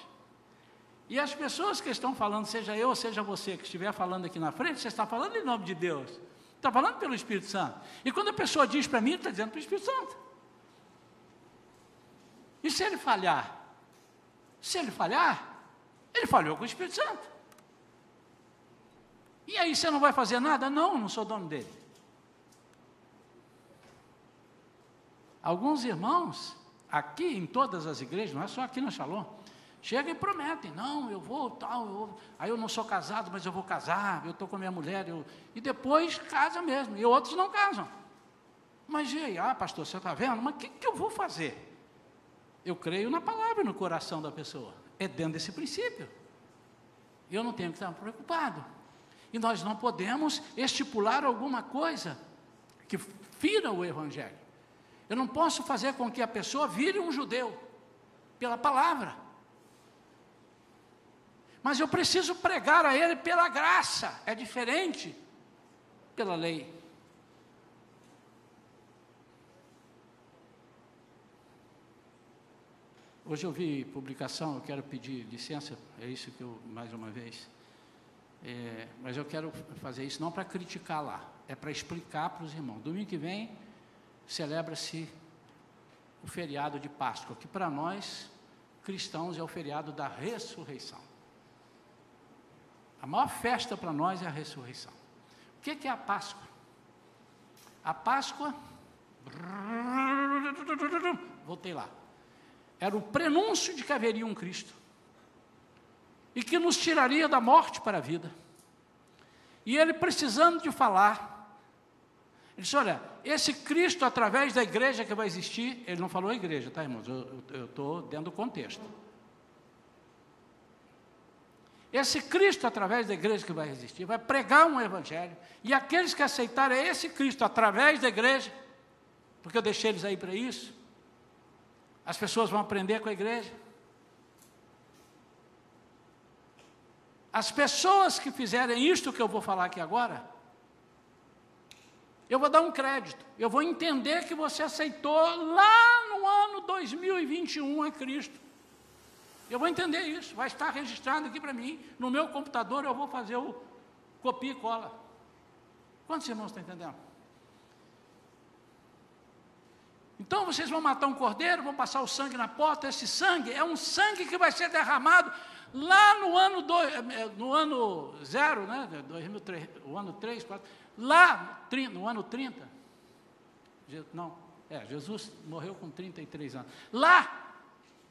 E 1.11 1.21
as 1.21 1.35
pessoas 1.35 1.79
que 1.79 1.91
estão 1.91 2.15
falando, 2.15 2.47
seja 2.47 2.75
eu 2.75 2.89
ou 2.89 2.97
seja 2.97 3.23
você 3.23 3.55
que 3.55 3.65
estiver 3.65 3.93
falando 3.93 4.25
aqui 4.25 4.39
na 4.39 4.51
frente, 4.51 4.81
você 4.81 4.89
está 4.89 5.05
falando 5.05 5.37
em 5.37 5.45
nome 5.45 5.67
de 5.67 5.75
Deus. 5.75 6.11
Está 6.57 6.73
falando 6.73 6.97
pelo 6.99 7.15
Espírito 7.15 7.49
Santo. 7.49 7.79
E 8.03 8.11
quando 8.11 8.29
a 8.29 8.33
pessoa 8.33 8.67
diz 8.67 8.87
para 8.87 9.03
mim, 9.03 9.13
está 9.13 9.31
dizendo 9.31 9.51
para 9.51 9.59
o 9.59 9.61
Espírito 9.61 9.85
Santo. 9.85 10.17
E 12.63 12.71
se 12.71 12.83
ele 12.83 12.97
falhar? 12.97 13.61
Se 14.63 14.79
ele 14.79 14.91
falhar, 14.91 15.55
ele 16.15 16.27
falhou 16.27 16.57
com 16.57 16.63
o 16.63 16.67
Espírito 16.67 16.95
Santo. 16.95 17.29
E 19.47 19.59
aí 19.59 19.77
você 19.77 19.91
não 19.91 20.01
vai 20.01 20.15
fazer 20.15 20.41
nada? 20.41 20.71
Não, 20.71 20.97
não 20.97 21.11
sou 21.11 21.27
dono 21.27 21.47
dele. 21.47 21.71
Alguns 25.43 25.85
irmãos 25.85 26.57
aqui 26.91 27.37
em 27.37 27.47
todas 27.47 27.87
as 27.87 28.01
igrejas, 28.01 28.35
não 28.35 28.43
é 28.43 28.49
só 28.49 28.63
aqui 28.63 28.81
na 28.81 28.91
Shalom, 28.91 29.25
chegam 29.83 30.13
e 30.13 30.15
prometem, 30.15 30.71
não, 30.73 31.11
eu 31.11 31.21
vou 31.21 31.51
tal, 31.51 31.87
eu 31.87 32.19
aí 32.39 32.51
eu 32.51 32.57
não 32.57 32.69
sou 32.69 32.85
casado, 32.85 33.31
mas 33.33 33.45
eu 33.45 33.53
vou 33.53 33.63
casar, 33.63 34.25
eu 34.25 34.33
estou 34.33 34.47
com 34.49 34.57
a 34.57 34.59
minha 34.59 34.71
mulher, 34.71 35.09
eu, 35.09 35.25
e 35.55 35.61
depois 35.61 36.19
casa 36.19 36.63
mesmo, 36.63 36.97
e 36.97 37.05
outros 37.05 37.35
não 37.37 37.51
casam. 37.51 37.89
Mas 38.87 39.13
e 39.13 39.19
aí, 39.19 39.39
ah, 39.39 39.55
pastor, 39.55 39.85
você 39.85 39.97
está 39.97 40.15
vendo? 40.15 40.41
Mas 40.41 40.55
o 40.55 40.59
que, 40.59 40.69
que 40.69 40.87
eu 40.87 40.95
vou 40.95 41.11
fazer? 41.11 41.75
Eu 42.65 42.77
creio 42.77 43.11
na 43.11 43.21
palavra 43.21 43.65
no 43.65 43.75
coração 43.75 44.23
da 44.23 44.31
pessoa. 44.31 44.75
É 44.99 45.09
dentro 45.09 45.35
desse 45.35 45.53
princípio. 45.53 46.09
Eu 47.31 47.43
não 47.43 47.53
tenho 47.53 47.71
que 47.71 47.77
estar 47.77 47.93
preocupado. 47.93 48.65
E 49.33 49.39
nós 49.39 49.63
não 49.63 49.75
podemos 49.77 50.43
estipular 50.57 51.25
alguma 51.25 51.63
coisa 51.63 52.19
que 52.87 52.97
fira 52.97 53.73
o 53.73 53.85
Evangelho. 53.85 54.37
Eu 55.09 55.17
não 55.17 55.27
posso 55.27 55.63
fazer 55.63 55.95
com 55.95 56.11
que 56.11 56.21
a 56.21 56.29
pessoa 56.29 56.67
vire 56.67 56.99
um 56.99 57.13
judeu 57.13 57.57
pela 58.39 58.59
palavra. 58.59 59.17
Mas 61.63 61.81
eu 61.81 61.89
preciso 61.89 62.35
pregar 62.35 62.85
a 62.87 62.97
ele 62.97 63.17
pela 63.17 63.49
graça, 63.49 64.23
é 64.25 64.35
diferente 64.35 65.15
pela 66.15 66.35
lei. 66.35 66.73
Hoje 73.25 73.45
eu 73.45 73.51
vi 73.51 73.85
publicação, 73.85 74.55
eu 74.55 74.61
quero 74.61 74.85
pedir 74.85 75.25
licença, 75.25 75.77
é 76.01 76.07
isso 76.07 76.31
que 76.31 76.41
eu, 76.41 76.61
mais 76.67 76.93
uma 76.93 77.11
vez. 77.11 77.49
É, 78.45 78.87
mas 79.03 79.17
eu 79.17 79.25
quero 79.25 79.51
fazer 79.81 80.05
isso 80.05 80.23
não 80.23 80.31
para 80.31 80.45
criticar 80.45 81.03
lá, 81.03 81.29
é 81.49 81.57
para 81.57 81.73
explicar 81.73 82.31
para 82.31 82.45
os 82.45 82.55
irmãos. 82.55 82.81
Domingo 82.83 83.09
que 83.09 83.17
vem 83.17 83.51
celebra-se 84.27 85.09
o 86.23 86.27
feriado 86.27 86.81
de 86.81 86.89
Páscoa, 86.89 87.37
que 87.37 87.47
para 87.47 87.71
nós, 87.71 88.31
cristãos, 88.83 89.39
é 89.39 89.43
o 89.43 89.47
feriado 89.47 89.93
da 89.93 90.09
ressurreição. 90.09 91.01
A 93.01 93.07
maior 93.07 93.29
festa 93.29 93.77
para 93.77 93.93
nós 93.93 94.23
é 94.23 94.27
a 94.27 94.31
ressurreição. 94.31 94.93
O 95.59 95.61
que 95.61 95.87
é 95.87 95.91
a 95.91 95.97
Páscoa? 95.97 96.43
A 97.85 97.95
Páscoa, 97.95 98.55
voltei 101.45 101.73
lá, 101.73 101.89
era 102.81 102.97
o 102.97 103.01
prenúncio 103.01 103.75
de 103.77 103.85
que 103.85 103.93
haveria 103.93 104.27
um 104.27 104.35
Cristo 104.35 104.75
e 106.35 106.43
que 106.43 106.59
nos 106.59 106.77
tiraria 106.77 107.29
da 107.29 107.41
morte 107.41 107.81
para 107.81 107.99
a 107.99 108.01
vida. 108.01 108.31
E 109.65 109.77
ele 109.77 109.95
precisando 109.95 110.61
de 110.61 110.71
falar, 110.71 111.36
ele 112.57 112.63
disse: 112.63 112.77
Olha, 112.77 113.01
esse 113.23 113.53
Cristo, 113.53 114.05
através 114.05 114.55
da 114.55 114.63
igreja 114.63 115.05
que 115.05 115.15
vai 115.15 115.27
existir, 115.27 115.85
ele 115.87 116.01
não 116.01 116.09
falou 116.09 116.33
igreja, 116.33 116.71
tá, 116.71 116.83
irmãos? 116.83 117.07
Eu 117.07 117.67
estou 117.67 118.03
dentro 118.03 118.27
do 118.27 118.33
contexto. 118.33 118.83
Esse 121.93 122.23
Cristo, 122.23 122.67
através 122.67 123.07
da 123.07 123.15
igreja 123.15 123.45
que 123.45 123.53
vai 123.53 123.69
existir, 123.69 124.05
vai 124.05 124.19
pregar 124.19 124.67
um 124.67 124.81
evangelho, 124.81 125.37
e 125.63 125.73
aqueles 125.73 126.15
que 126.15 126.23
aceitarem 126.23 126.87
esse 126.89 127.11
Cristo 127.11 127.45
através 127.45 128.01
da 128.01 128.09
igreja, 128.09 128.53
porque 129.43 129.57
eu 129.57 129.63
deixei 129.63 129.91
eles 129.91 130.05
aí 130.05 130.17
para 130.17 130.35
isso, 130.35 130.75
as 132.05 132.17
pessoas 132.17 132.51
vão 132.51 132.61
aprender 132.61 133.01
com 133.01 133.09
a 133.09 133.13
igreja. 133.13 133.53
As 137.33 137.51
pessoas 137.51 138.19
que 138.19 138.31
fizerem 138.31 138.89
isto 138.89 139.13
que 139.13 139.21
eu 139.21 139.29
vou 139.29 139.43
falar 139.43 139.67
aqui 139.67 139.81
agora, 139.81 140.25
eu 142.29 142.39
vou 142.39 142.49
dar 142.49 142.61
um 142.61 142.73
crédito. 142.73 143.25
Eu 143.39 143.49
vou 143.49 143.63
entender 143.63 144.25
que 144.25 144.35
você 144.35 144.63
aceitou 144.63 145.15
lá 145.15 146.09
no 146.09 146.27
ano 146.27 146.61
2021 146.63 147.83
a 147.83 147.91
Cristo. 147.91 148.41
Eu 149.49 149.59
vou 149.59 149.69
entender 149.69 150.01
isso. 150.01 150.35
Vai 150.35 150.49
estar 150.49 150.71
registrado 150.71 151.27
aqui 151.27 151.41
para 151.41 151.53
mim. 151.53 151.81
No 151.99 152.11
meu 152.11 152.29
computador 152.29 152.85
eu 152.85 152.95
vou 152.95 153.07
fazer 153.07 153.37
o 153.37 153.55
copia 154.21 154.51
e 154.51 154.55
cola. 154.55 154.93
Quantos 156.07 156.29
irmãos 156.29 156.47
estão 156.47 156.63
entendendo? 156.63 156.97
Então 160.19 160.47
vocês 160.47 160.69
vão 160.69 160.81
matar 160.81 161.07
um 161.07 161.15
cordeiro, 161.15 161.63
vão 161.63 161.75
passar 161.75 162.01
o 162.01 162.09
sangue 162.09 162.37
na 162.37 162.49
porta. 162.49 162.89
Esse 162.89 163.07
sangue 163.07 163.53
é 163.53 163.63
um 163.63 163.77
sangue 163.77 164.25
que 164.25 164.37
vai 164.37 164.51
ser 164.51 164.69
derramado 164.69 165.31
lá 165.73 166.19
no 166.21 166.37
ano, 166.37 166.63
do, 166.63 166.79
eh, 166.81 167.31
no 167.37 167.53
ano 167.53 168.15
zero, 168.25 168.67
né? 168.67 168.89
2003, 169.09 169.69
o 169.85 169.97
ano 169.97 170.13
3, 170.15 170.43
4 170.43 170.69
Lá, 170.99 171.67
no 171.93 172.09
ano 172.09 172.23
30, 172.23 172.69
não, 174.13 174.37
é, 174.69 174.85
Jesus 174.87 175.31
morreu 175.47 175.75
com 175.75 175.91
33 175.91 176.57
anos. 176.57 176.73
Lá 176.93 177.47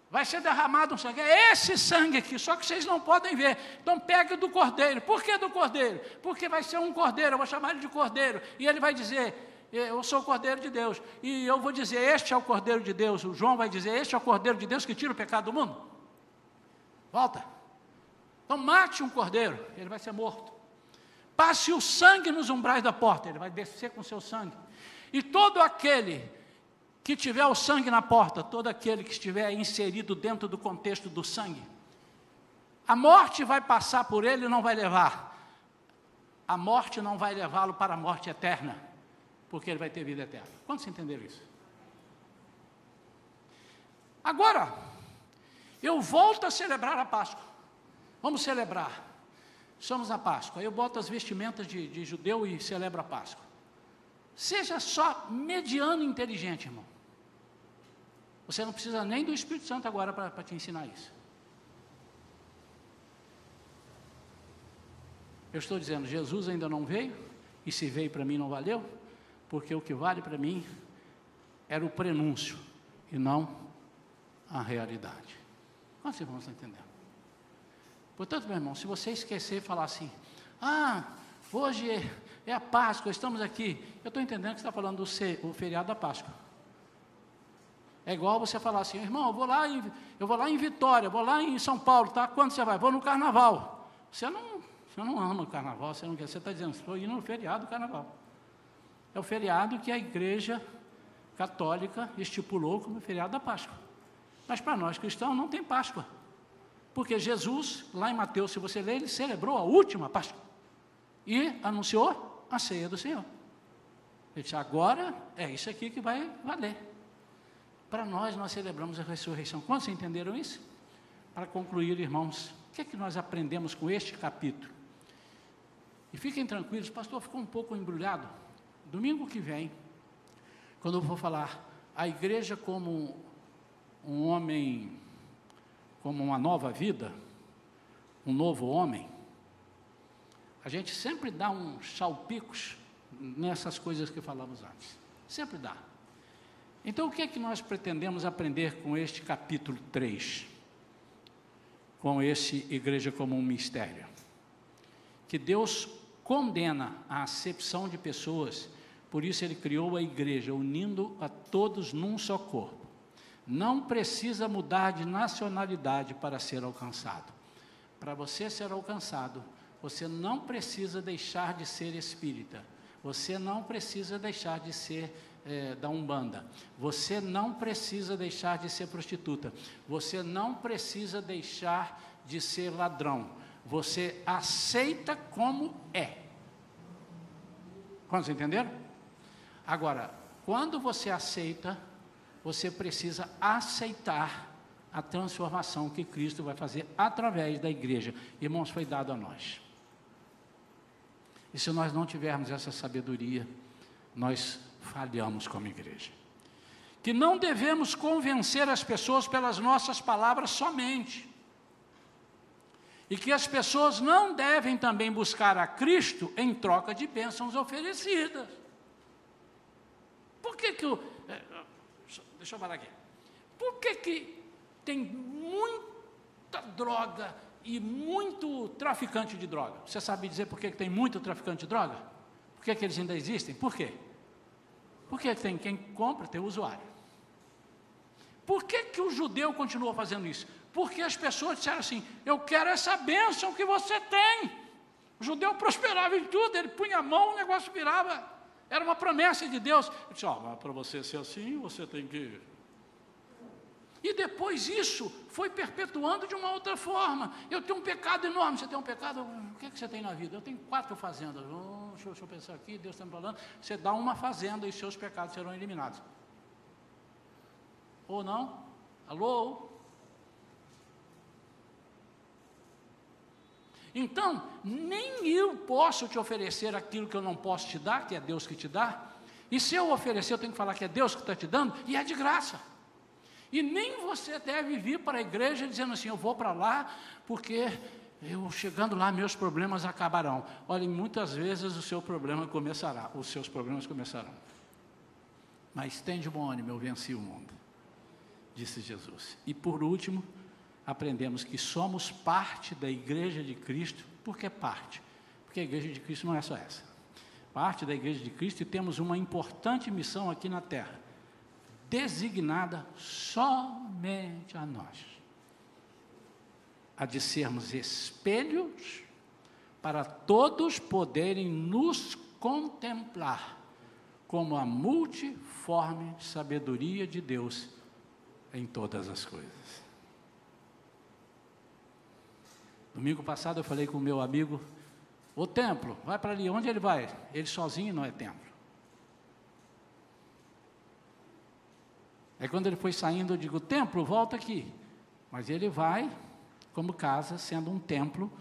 vai 0.09 0.23
ser 0.23 0.41
derramado 0.41 0.95
um 0.95 0.97
sangue. 0.97 1.19
É 1.19 1.51
esse 1.51 1.77
sangue 1.77 2.17
aqui, 2.17 2.39
só 2.39 2.55
que 2.55 2.65
vocês 2.65 2.85
não 2.85 2.99
podem 2.99 3.35
ver. 3.35 3.57
Então 3.81 3.99
pegue 3.99 4.35
do 4.37 4.49
cordeiro. 4.49 5.01
Por 5.01 5.21
que 5.21 5.37
do 5.37 5.49
cordeiro? 5.49 5.99
Porque 6.21 6.47
vai 6.47 6.63
ser 6.63 6.77
um 6.79 6.93
cordeiro, 6.93 7.33
eu 7.33 7.37
vou 7.37 7.45
chamar 7.45 7.71
ele 7.71 7.79
de 7.79 7.89
cordeiro. 7.89 8.41
E 8.57 8.65
ele 8.65 8.79
vai 8.79 8.93
dizer: 8.93 9.33
Eu 9.71 10.01
sou 10.03 10.19
o 10.19 10.23
cordeiro 10.23 10.61
de 10.61 10.69
Deus. 10.69 11.01
E 11.21 11.45
eu 11.45 11.59
vou 11.59 11.71
dizer: 11.71 11.97
Este 11.97 12.33
é 12.33 12.37
o 12.37 12.41
cordeiro 12.41 12.81
de 12.81 12.93
Deus. 12.93 13.23
O 13.25 13.33
João 13.33 13.57
vai 13.57 13.67
dizer: 13.67 13.89
Este 13.89 14.15
é 14.15 14.17
o 14.17 14.21
cordeiro 14.21 14.57
de 14.57 14.65
Deus 14.65 14.85
que 14.85 14.95
tira 14.95 15.11
o 15.11 15.15
pecado 15.15 15.45
do 15.45 15.53
mundo. 15.53 15.75
Volta. 17.11 17.43
Então 18.45 18.57
mate 18.57 19.03
um 19.03 19.09
cordeiro, 19.09 19.59
ele 19.75 19.89
vai 19.89 19.99
ser 19.99 20.13
morto. 20.13 20.54
Passe 21.35 21.73
o 21.73 21.81
sangue 21.81 22.31
nos 22.31 22.49
umbrais 22.49 22.81
da 22.81 22.93
porta, 22.93 23.29
ele 23.29 23.39
vai 23.39 23.49
descer 23.49 23.89
com 23.91 24.01
seu 24.01 24.21
sangue. 24.21 24.55
E 25.11 25.21
todo 25.21 25.61
aquele 25.61 26.31
que 27.03 27.15
tiver 27.15 27.45
o 27.45 27.53
sangue 27.53 27.91
na 27.91 28.01
porta, 28.01 28.43
todo 28.43 28.67
aquele 28.67 29.03
que 29.03 29.11
estiver 29.11 29.51
inserido 29.51 30.15
dentro 30.15 30.47
do 30.47 30.57
contexto 30.57 31.09
do 31.09 31.23
sangue, 31.23 31.61
a 32.87 32.95
morte 32.95 33.43
vai 33.43 33.61
passar 33.61 34.05
por 34.05 34.23
ele 34.23 34.45
e 34.45 34.49
não 34.49 34.61
vai 34.61 34.75
levar. 34.75 35.35
A 36.47 36.55
morte 36.55 37.01
não 37.01 37.17
vai 37.17 37.33
levá-lo 37.33 37.73
para 37.73 37.95
a 37.95 37.97
morte 37.97 38.29
eterna, 38.29 38.77
porque 39.49 39.69
ele 39.69 39.79
vai 39.79 39.89
ter 39.89 40.03
vida 40.03 40.23
eterna. 40.23 40.47
Quantos 40.65 40.85
entenderam 40.87 41.23
isso? 41.23 41.41
Agora, 44.23 44.73
eu 45.81 46.01
volto 46.01 46.45
a 46.45 46.51
celebrar 46.51 46.97
a 46.97 47.05
Páscoa. 47.05 47.43
Vamos 48.21 48.41
celebrar. 48.41 49.14
Somos 49.79 50.09
na 50.09 50.17
Páscoa. 50.17 50.63
Eu 50.63 50.71
boto 50.71 50.99
as 50.99 51.09
vestimentas 51.09 51.67
de, 51.67 51.87
de 51.87 52.05
judeu 52.05 52.45
e 52.45 52.59
celebro 52.59 53.01
a 53.01 53.03
Páscoa. 53.03 53.43
Seja 54.35 54.79
só 54.79 55.27
mediano 55.29 56.03
inteligente, 56.03 56.65
irmão. 56.65 56.83
Você 58.47 58.63
não 58.63 58.73
precisa 58.73 59.03
nem 59.03 59.23
do 59.25 59.33
Espírito 59.33 59.65
Santo 59.65 59.87
agora 59.87 60.13
para 60.13 60.43
te 60.43 60.53
ensinar 60.53 60.85
isso. 60.87 61.13
Eu 65.51 65.59
estou 65.59 65.79
dizendo, 65.79 66.05
Jesus 66.05 66.49
ainda 66.49 66.67
não 66.67 66.85
veio, 66.85 67.15
e 67.65 67.71
se 67.71 67.87
veio 67.87 68.09
para 68.09 68.25
mim 68.25 68.37
não 68.37 68.49
valeu, 68.49 68.83
porque 69.49 69.73
o 69.73 69.81
que 69.81 69.93
vale 69.93 70.21
para 70.21 70.37
mim 70.37 70.65
era 71.67 71.83
o 71.83 71.89
prenúncio 71.89 72.59
e 73.11 73.17
não 73.17 73.55
a 74.49 74.61
realidade. 74.61 75.39
Quantos 76.01 76.19
irmãos 76.19 76.39
estão 76.39 76.53
entendendo? 76.53 76.84
Portanto, 78.15 78.45
meu 78.45 78.55
irmão, 78.55 78.75
se 78.75 78.87
você 78.87 79.11
esquecer 79.11 79.57
e 79.57 79.61
falar 79.61 79.83
assim, 79.83 80.11
ah, 80.61 81.03
hoje 81.51 81.89
é, 81.89 82.11
é 82.45 82.53
a 82.53 82.59
Páscoa, 82.59 83.11
estamos 83.11 83.41
aqui, 83.41 83.83
eu 84.03 84.07
estou 84.07 84.21
entendendo 84.21 84.55
que 84.55 84.61
você 84.61 84.67
está 84.67 84.71
falando 84.71 84.97
do 84.97 85.53
feriado 85.53 85.87
da 85.87 85.95
Páscoa. 85.95 86.33
É 88.05 88.13
igual 88.13 88.39
você 88.39 88.59
falar 88.59 88.81
assim, 88.81 88.99
irmão, 88.99 89.27
eu 89.27 89.33
vou 89.33 89.45
lá 89.45 89.67
em, 89.67 89.83
eu 90.19 90.27
vou 90.27 90.37
lá 90.37 90.49
em 90.49 90.57
Vitória, 90.57 91.09
vou 91.09 91.23
lá 91.23 91.41
em 91.41 91.57
São 91.57 91.77
Paulo, 91.77 92.11
tá? 92.11 92.27
Quando 92.27 92.51
você 92.51 92.63
vai? 92.63 92.77
Vou 92.77 92.91
no 92.91 93.01
carnaval. 93.01 93.89
Você 94.11 94.29
não 94.29 94.61
você 94.95 95.03
não 95.03 95.19
ama 95.19 95.43
o 95.43 95.47
carnaval, 95.47 95.93
você 95.93 96.05
não 96.05 96.15
quer, 96.15 96.25
você 96.25 96.37
está 96.37 96.53
dizendo, 96.53 96.71
estou 96.71 96.97
indo 96.97 97.13
no 97.13 97.21
feriado 97.21 97.65
do 97.65 97.69
carnaval. 97.69 98.15
É 99.13 99.19
o 99.19 99.23
feriado 99.23 99.77
que 99.79 99.91
a 99.91 99.97
igreja 99.97 100.65
católica 101.35 102.09
estipulou 102.17 102.79
como 102.79 103.01
feriado 103.01 103.33
da 103.33 103.39
Páscoa. 103.39 103.75
Mas 104.47 104.61
para 104.61 104.77
nós 104.77 104.97
cristãos 104.97 105.35
não 105.35 105.49
tem 105.49 105.61
Páscoa. 105.61 106.07
Porque 106.95 107.19
Jesus, 107.19 107.83
lá 107.93 108.09
em 108.09 108.13
Mateus, 108.13 108.51
se 108.51 108.57
você 108.57 108.81
ler, 108.81 108.95
ele 108.95 109.07
celebrou 109.09 109.57
a 109.57 109.63
última 109.63 110.09
Páscoa. 110.09 110.41
E 111.27 111.53
anunciou 111.61 112.47
a 112.49 112.57
ceia 112.57 112.87
do 112.87 112.97
Senhor. 112.97 113.25
Ele 114.33 114.41
disse, 114.41 114.55
agora 114.55 115.13
é 115.35 115.51
isso 115.51 115.69
aqui 115.69 115.89
que 115.89 115.99
vai 115.99 116.31
valer. 116.43 116.77
Para 117.89 118.05
nós, 118.05 118.37
nós 118.37 118.53
celebramos 118.53 118.97
a 118.97 119.03
ressurreição. 119.03 119.59
Quantos 119.59 119.89
entenderam 119.89 120.37
isso? 120.37 120.61
Para 121.33 121.45
concluir, 121.45 121.99
irmãos, 121.99 122.53
o 122.71 122.75
que 122.75 122.81
é 122.81 122.85
que 122.85 122.95
nós 122.95 123.17
aprendemos 123.17 123.75
com 123.75 123.89
este 123.89 124.13
capítulo? 124.17 124.71
E 126.13 126.17
fiquem 126.17 126.47
tranquilos, 126.47 126.89
pastor 126.89 127.19
ficou 127.19 127.41
um 127.41 127.45
pouco 127.45 127.75
embrulhado. 127.75 128.25
Domingo 128.89 129.27
que 129.27 129.41
vem, 129.41 129.69
quando 130.79 130.95
eu 130.97 131.01
vou 131.01 131.17
falar 131.17 131.61
a 131.93 132.07
igreja 132.07 132.55
como 132.55 133.17
um 134.07 134.27
homem, 134.27 134.97
como 136.05 136.23
uma 136.23 136.37
nova 136.37 136.71
vida, 136.71 137.11
um 138.27 138.31
novo 138.31 138.67
homem, 138.67 139.09
a 140.63 140.69
gente 140.69 140.93
sempre 140.93 141.31
dá 141.31 141.49
uns 141.49 141.97
salpicos 141.97 142.77
nessas 143.19 143.79
coisas 143.79 144.11
que 144.11 144.21
falamos 144.21 144.63
antes. 144.63 144.99
Sempre 145.27 145.57
dá. 145.57 145.75
Então, 146.85 147.07
o 147.07 147.11
que 147.11 147.23
é 147.23 147.27
que 147.27 147.39
nós 147.39 147.59
pretendemos 147.59 148.23
aprender 148.23 148.83
com 148.83 148.95
este 148.95 149.23
capítulo 149.23 149.79
3? 149.91 150.45
Com 151.99 152.21
esse 152.21 152.67
Igreja 152.69 153.11
como 153.11 153.35
um 153.35 153.41
Mistério? 153.41 154.05
Que 155.27 155.39
Deus 155.39 155.89
condena 156.23 156.97
a 157.09 157.23
acepção 157.23 157.89
de 157.89 157.97
pessoas, 157.97 158.69
por 159.09 159.25
isso 159.25 159.43
ele 159.43 159.55
criou 159.55 159.95
a 159.95 160.03
igreja, 160.03 160.53
unindo 160.53 161.17
a 161.19 161.27
todos 161.27 161.93
num 161.93 162.15
só 162.15 162.37
corpo. 162.37 162.84
Não 163.45 163.81
precisa 163.81 164.47
mudar 164.47 164.91
de 164.91 165.05
nacionalidade 165.05 166.13
para 166.13 166.39
ser 166.39 166.63
alcançado. 166.63 167.31
Para 167.99 168.13
você 168.13 168.49
ser 168.49 168.71
alcançado, 168.71 169.43
você 169.81 170.07
não 170.07 170.39
precisa 170.39 171.01
deixar 171.01 171.53
de 171.53 171.65
ser 171.65 171.95
espírita. 171.95 172.63
Você 173.03 173.37
não 173.37 173.63
precisa 173.63 174.17
deixar 174.17 174.59
de 174.59 174.73
ser 174.73 175.15
é, 175.45 175.75
da 175.75 175.89
Umbanda. 175.89 176.45
Você 176.77 177.21
não 177.21 177.53
precisa 177.53 178.17
deixar 178.17 178.57
de 178.57 178.69
ser 178.69 178.87
prostituta. 178.87 179.53
Você 179.87 180.23
não 180.23 180.55
precisa 180.55 181.21
deixar 181.21 182.01
de 182.25 182.41
ser 182.41 182.71
ladrão 182.71 183.29
você 183.65 184.21
aceita 184.25 185.15
como 185.15 185.75
é. 185.91 186.19
Quantos 188.07 188.29
entenderam? 188.29 188.69
Agora, 189.65 190.13
quando 190.45 190.79
você 190.79 191.09
aceita, 191.09 191.77
você 192.45 192.69
precisa 192.69 193.27
aceitar 193.41 194.55
a 194.93 195.01
transformação 195.01 195.89
que 195.89 196.03
Cristo 196.03 196.43
vai 196.43 196.55
fazer 196.55 196.85
através 196.95 197.59
da 197.59 197.67
igreja. 197.67 198.13
Irmãos, 198.39 198.69
foi 198.69 198.85
dado 198.85 199.11
a 199.11 199.17
nós. 199.17 199.59
E 201.51 201.57
se 201.57 201.71
nós 201.71 201.91
não 201.91 202.05
tivermos 202.05 202.51
essa 202.51 202.71
sabedoria, 202.71 203.47
nós 204.15 204.59
falhamos 204.79 205.47
como 205.47 205.65
igreja. 205.65 206.11
Que 207.01 207.13
não 207.13 207.35
devemos 207.35 207.95
convencer 207.95 208.69
as 208.69 208.83
pessoas 208.83 209.27
pelas 209.27 209.57
nossas 209.57 209.99
palavras 209.99 210.51
somente 210.51 211.27
e 213.09 213.17
que 213.17 213.31
as 213.31 213.47
pessoas 213.47 213.99
não 213.99 214.35
devem 214.35 214.77
também 214.77 215.11
buscar 215.11 215.57
a 215.57 215.65
Cristo 215.65 216.31
em 216.37 216.53
troca 216.53 216.93
de 216.93 217.07
bênçãos 217.07 217.55
oferecidas. 217.55 218.47
Por 220.43 220.55
que 220.55 220.73
que 220.73 220.85
o... 220.85 221.14
Deixa 222.45 222.55
eu 222.55 222.59
falar 222.59 222.75
aqui. 222.75 222.87
Por 223.57 223.79
que 223.79 223.95
que 223.95 224.43
tem 224.85 224.99
muita 224.99 226.61
droga 226.77 227.35
e 227.63 227.79
muito 227.79 228.69
traficante 228.77 229.35
de 229.35 229.47
droga? 229.47 229.81
Você 229.83 229.99
sabe 229.99 230.29
dizer 230.29 230.45
por 230.45 230.59
que, 230.59 230.69
que 230.69 230.77
tem 230.77 230.87
muito 230.87 231.19
traficante 231.19 231.61
de 231.61 231.67
droga? 231.67 231.97
Por 232.55 232.63
que, 232.63 232.75
que 232.75 232.85
eles 232.85 232.99
ainda 232.99 233.15
existem? 233.15 233.55
Por 233.55 233.75
quê? 233.75 233.91
Porque 235.09 235.33
tem 235.33 235.57
quem 235.57 235.75
compra, 235.75 236.27
tem 236.27 236.39
o 236.39 236.45
usuário. 236.45 236.85
Por 238.45 238.63
que, 238.63 238.83
que 238.85 239.01
o 239.01 239.09
judeu 239.09 239.51
continua 239.51 239.91
fazendo 239.95 240.27
isso? 240.27 240.45
porque 240.71 241.01
as 241.01 241.15
pessoas 241.15 241.57
disseram 241.57 241.79
assim: 241.79 242.05
Eu 242.25 242.37
quero 242.37 242.69
essa 242.69 242.97
bênção 242.97 243.53
que 243.53 243.65
você 243.65 243.97
tem. 244.01 244.51
O 245.19 245.23
judeu 245.23 245.55
prosperava 245.55 246.15
em 246.17 246.25
tudo, 246.25 246.55
ele 246.57 246.67
punha 246.67 246.97
a 246.97 247.01
mão, 247.01 247.31
o 247.31 247.35
negócio 247.37 247.71
virava. 247.71 248.34
Era 248.69 248.83
uma 248.83 248.95
promessa 248.95 249.47
de 249.47 249.59
Deus. 249.59 249.87
Ele 249.87 250.13
disse: 250.13 250.25
oh, 250.25 250.57
para 250.57 250.71
você 250.71 251.03
ser 251.03 251.17
assim, 251.17 251.57
você 251.59 251.85
tem 251.85 252.07
que. 252.07 252.41
E 254.03 254.13
depois 254.13 254.67
isso 254.69 255.09
foi 255.29 255.49
perpetuando 255.49 256.27
de 256.27 256.35
uma 256.35 256.51
outra 256.51 256.77
forma. 256.77 257.33
Eu 257.49 257.61
tenho 257.61 257.79
um 257.79 257.81
pecado 257.81 258.27
enorme. 258.27 258.57
Você 258.57 258.67
tem 258.67 258.77
um 258.77 258.83
pecado? 258.83 259.21
O 259.23 259.55
que, 259.59 259.65
é 259.65 259.69
que 259.71 259.79
você 259.79 259.87
tem 259.87 260.01
na 260.01 260.13
vida? 260.13 260.37
Eu 260.37 260.41
tenho 260.41 260.57
quatro 260.59 260.95
fazendas. 260.95 261.43
Oh, 261.45 261.89
deixa, 261.93 262.09
eu, 262.09 262.11
deixa 262.13 262.23
eu 262.23 262.27
pensar 262.27 262.53
aqui, 262.53 262.77
Deus 262.77 262.95
está 262.95 263.05
me 263.05 263.11
falando. 263.11 263.37
Você 263.59 263.75
dá 263.75 263.93
uma 263.93 264.15
fazenda 264.15 264.67
e 264.67 264.71
seus 264.71 264.95
pecados 264.95 265.33
serão 265.33 265.53
eliminados. 265.53 266.01
Ou 268.07 268.23
não? 268.23 268.63
Alô? 269.07 269.64
Então, 273.97 274.43
nem 274.61 275.25
eu 275.25 275.55
posso 275.55 276.05
te 276.09 276.19
oferecer 276.19 276.75
aquilo 276.75 277.07
que 277.07 277.15
eu 277.15 277.21
não 277.21 277.33
posso 277.33 277.69
te 277.69 277.79
dar, 277.79 278.05
que 278.05 278.13
é 278.13 278.19
Deus 278.19 278.45
que 278.45 278.53
te 278.53 278.67
dá. 278.67 279.01
E 279.49 279.57
se 279.57 279.73
eu 279.73 279.89
oferecer, 279.89 280.33
eu 280.33 280.37
tenho 280.37 280.51
que 280.51 280.57
falar 280.57 280.73
que 280.73 280.83
é 280.83 280.87
Deus 280.89 281.15
que 281.15 281.21
está 281.21 281.33
te 281.33 281.47
dando, 281.47 281.73
e 281.87 281.95
é 281.95 282.03
de 282.03 282.13
graça. 282.13 282.59
E 283.53 283.63
nem 283.63 284.01
você 284.01 284.37
deve 284.37 284.77
vir 284.77 284.99
para 284.99 285.19
a 285.19 285.21
igreja 285.21 285.65
dizendo 285.65 285.93
assim: 285.93 286.09
eu 286.09 286.17
vou 286.17 286.35
para 286.35 286.51
lá 286.51 286.93
porque 287.25 287.71
eu 288.21 288.51
chegando 288.51 288.97
lá 288.97 289.13
meus 289.13 289.33
problemas 289.33 289.85
acabarão. 289.85 290.45
Olha, 290.67 290.85
muitas 290.89 291.33
vezes 291.33 291.77
o 291.77 291.81
seu 291.81 292.01
problema 292.01 292.47
começará, 292.47 293.09
os 293.15 293.27
seus 293.27 293.47
problemas 293.47 293.87
começarão. 293.87 294.33
Mas 295.73 296.01
tem 296.01 296.19
de 296.19 296.29
bom 296.29 296.51
ânimo, 296.51 296.69
eu 296.69 296.77
venci 296.77 297.13
o 297.13 297.19
mundo, 297.19 297.53
disse 298.55 298.81
Jesus. 298.81 299.37
E 299.47 299.53
por 299.53 299.81
último, 299.83 300.21
aprendemos 300.85 301.43
que 301.43 301.57
somos 301.57 302.11
parte 302.11 302.75
da 302.75 302.89
igreja 302.89 303.43
de 303.43 303.55
Cristo, 303.55 304.05
por 304.23 304.37
que 304.37 304.49
parte? 304.49 305.01
Porque 305.45 305.59
a 305.59 305.63
igreja 305.63 305.91
de 305.91 305.99
Cristo 305.99 306.27
não 306.27 306.35
é 306.35 306.41
só 306.41 306.55
essa. 306.55 306.83
Parte 307.53 307.85
da 307.85 307.93
igreja 307.93 308.23
de 308.23 308.29
Cristo 308.29 308.61
e 308.61 308.65
temos 308.65 308.99
uma 308.99 309.17
importante 309.17 309.89
missão 309.89 310.29
aqui 310.29 310.49
na 310.49 310.61
terra, 310.61 310.99
designada 311.89 312.85
somente 312.97 314.57
a 314.57 314.65
nós. 314.65 315.05
A 316.97 317.05
de 317.05 317.19
sermos 317.19 317.73
espelhos 317.73 319.03
para 319.81 320.03
todos 320.03 320.79
poderem 320.79 321.47
nos 321.47 322.15
contemplar 322.39 323.57
como 324.27 324.55
a 324.55 324.65
multiforme 324.65 326.15
sabedoria 326.19 327.07
de 327.07 327.21
Deus 327.21 327.69
em 328.53 328.65
todas 328.65 329.07
as 329.07 329.23
coisas. 329.23 329.84
Domingo 332.95 333.21
passado 333.21 333.59
eu 333.59 333.63
falei 333.63 333.85
com 333.85 333.97
o 333.97 334.01
meu 334.01 334.21
amigo, 334.21 334.61
o 335.35 335.45
templo, 335.45 335.97
vai 336.05 336.17
para 336.17 336.31
ali, 336.31 336.49
onde 336.49 336.69
ele 336.69 336.79
vai? 336.79 337.13
Ele 337.33 337.45
sozinho 337.45 337.93
não 337.93 338.05
é 338.05 338.09
templo. 338.09 338.45
É 342.39 342.47
quando 342.47 342.67
ele 342.67 342.77
foi 342.77 342.93
saindo, 342.93 343.33
eu 343.33 343.37
digo, 343.37 343.59
templo, 343.59 344.05
volta 344.05 344.37
aqui. 344.37 344.71
Mas 345.29 345.49
ele 345.49 345.67
vai 345.67 346.09
como 346.73 346.93
casa, 346.93 347.37
sendo 347.37 347.69
um 347.69 347.79
templo, 347.79 348.31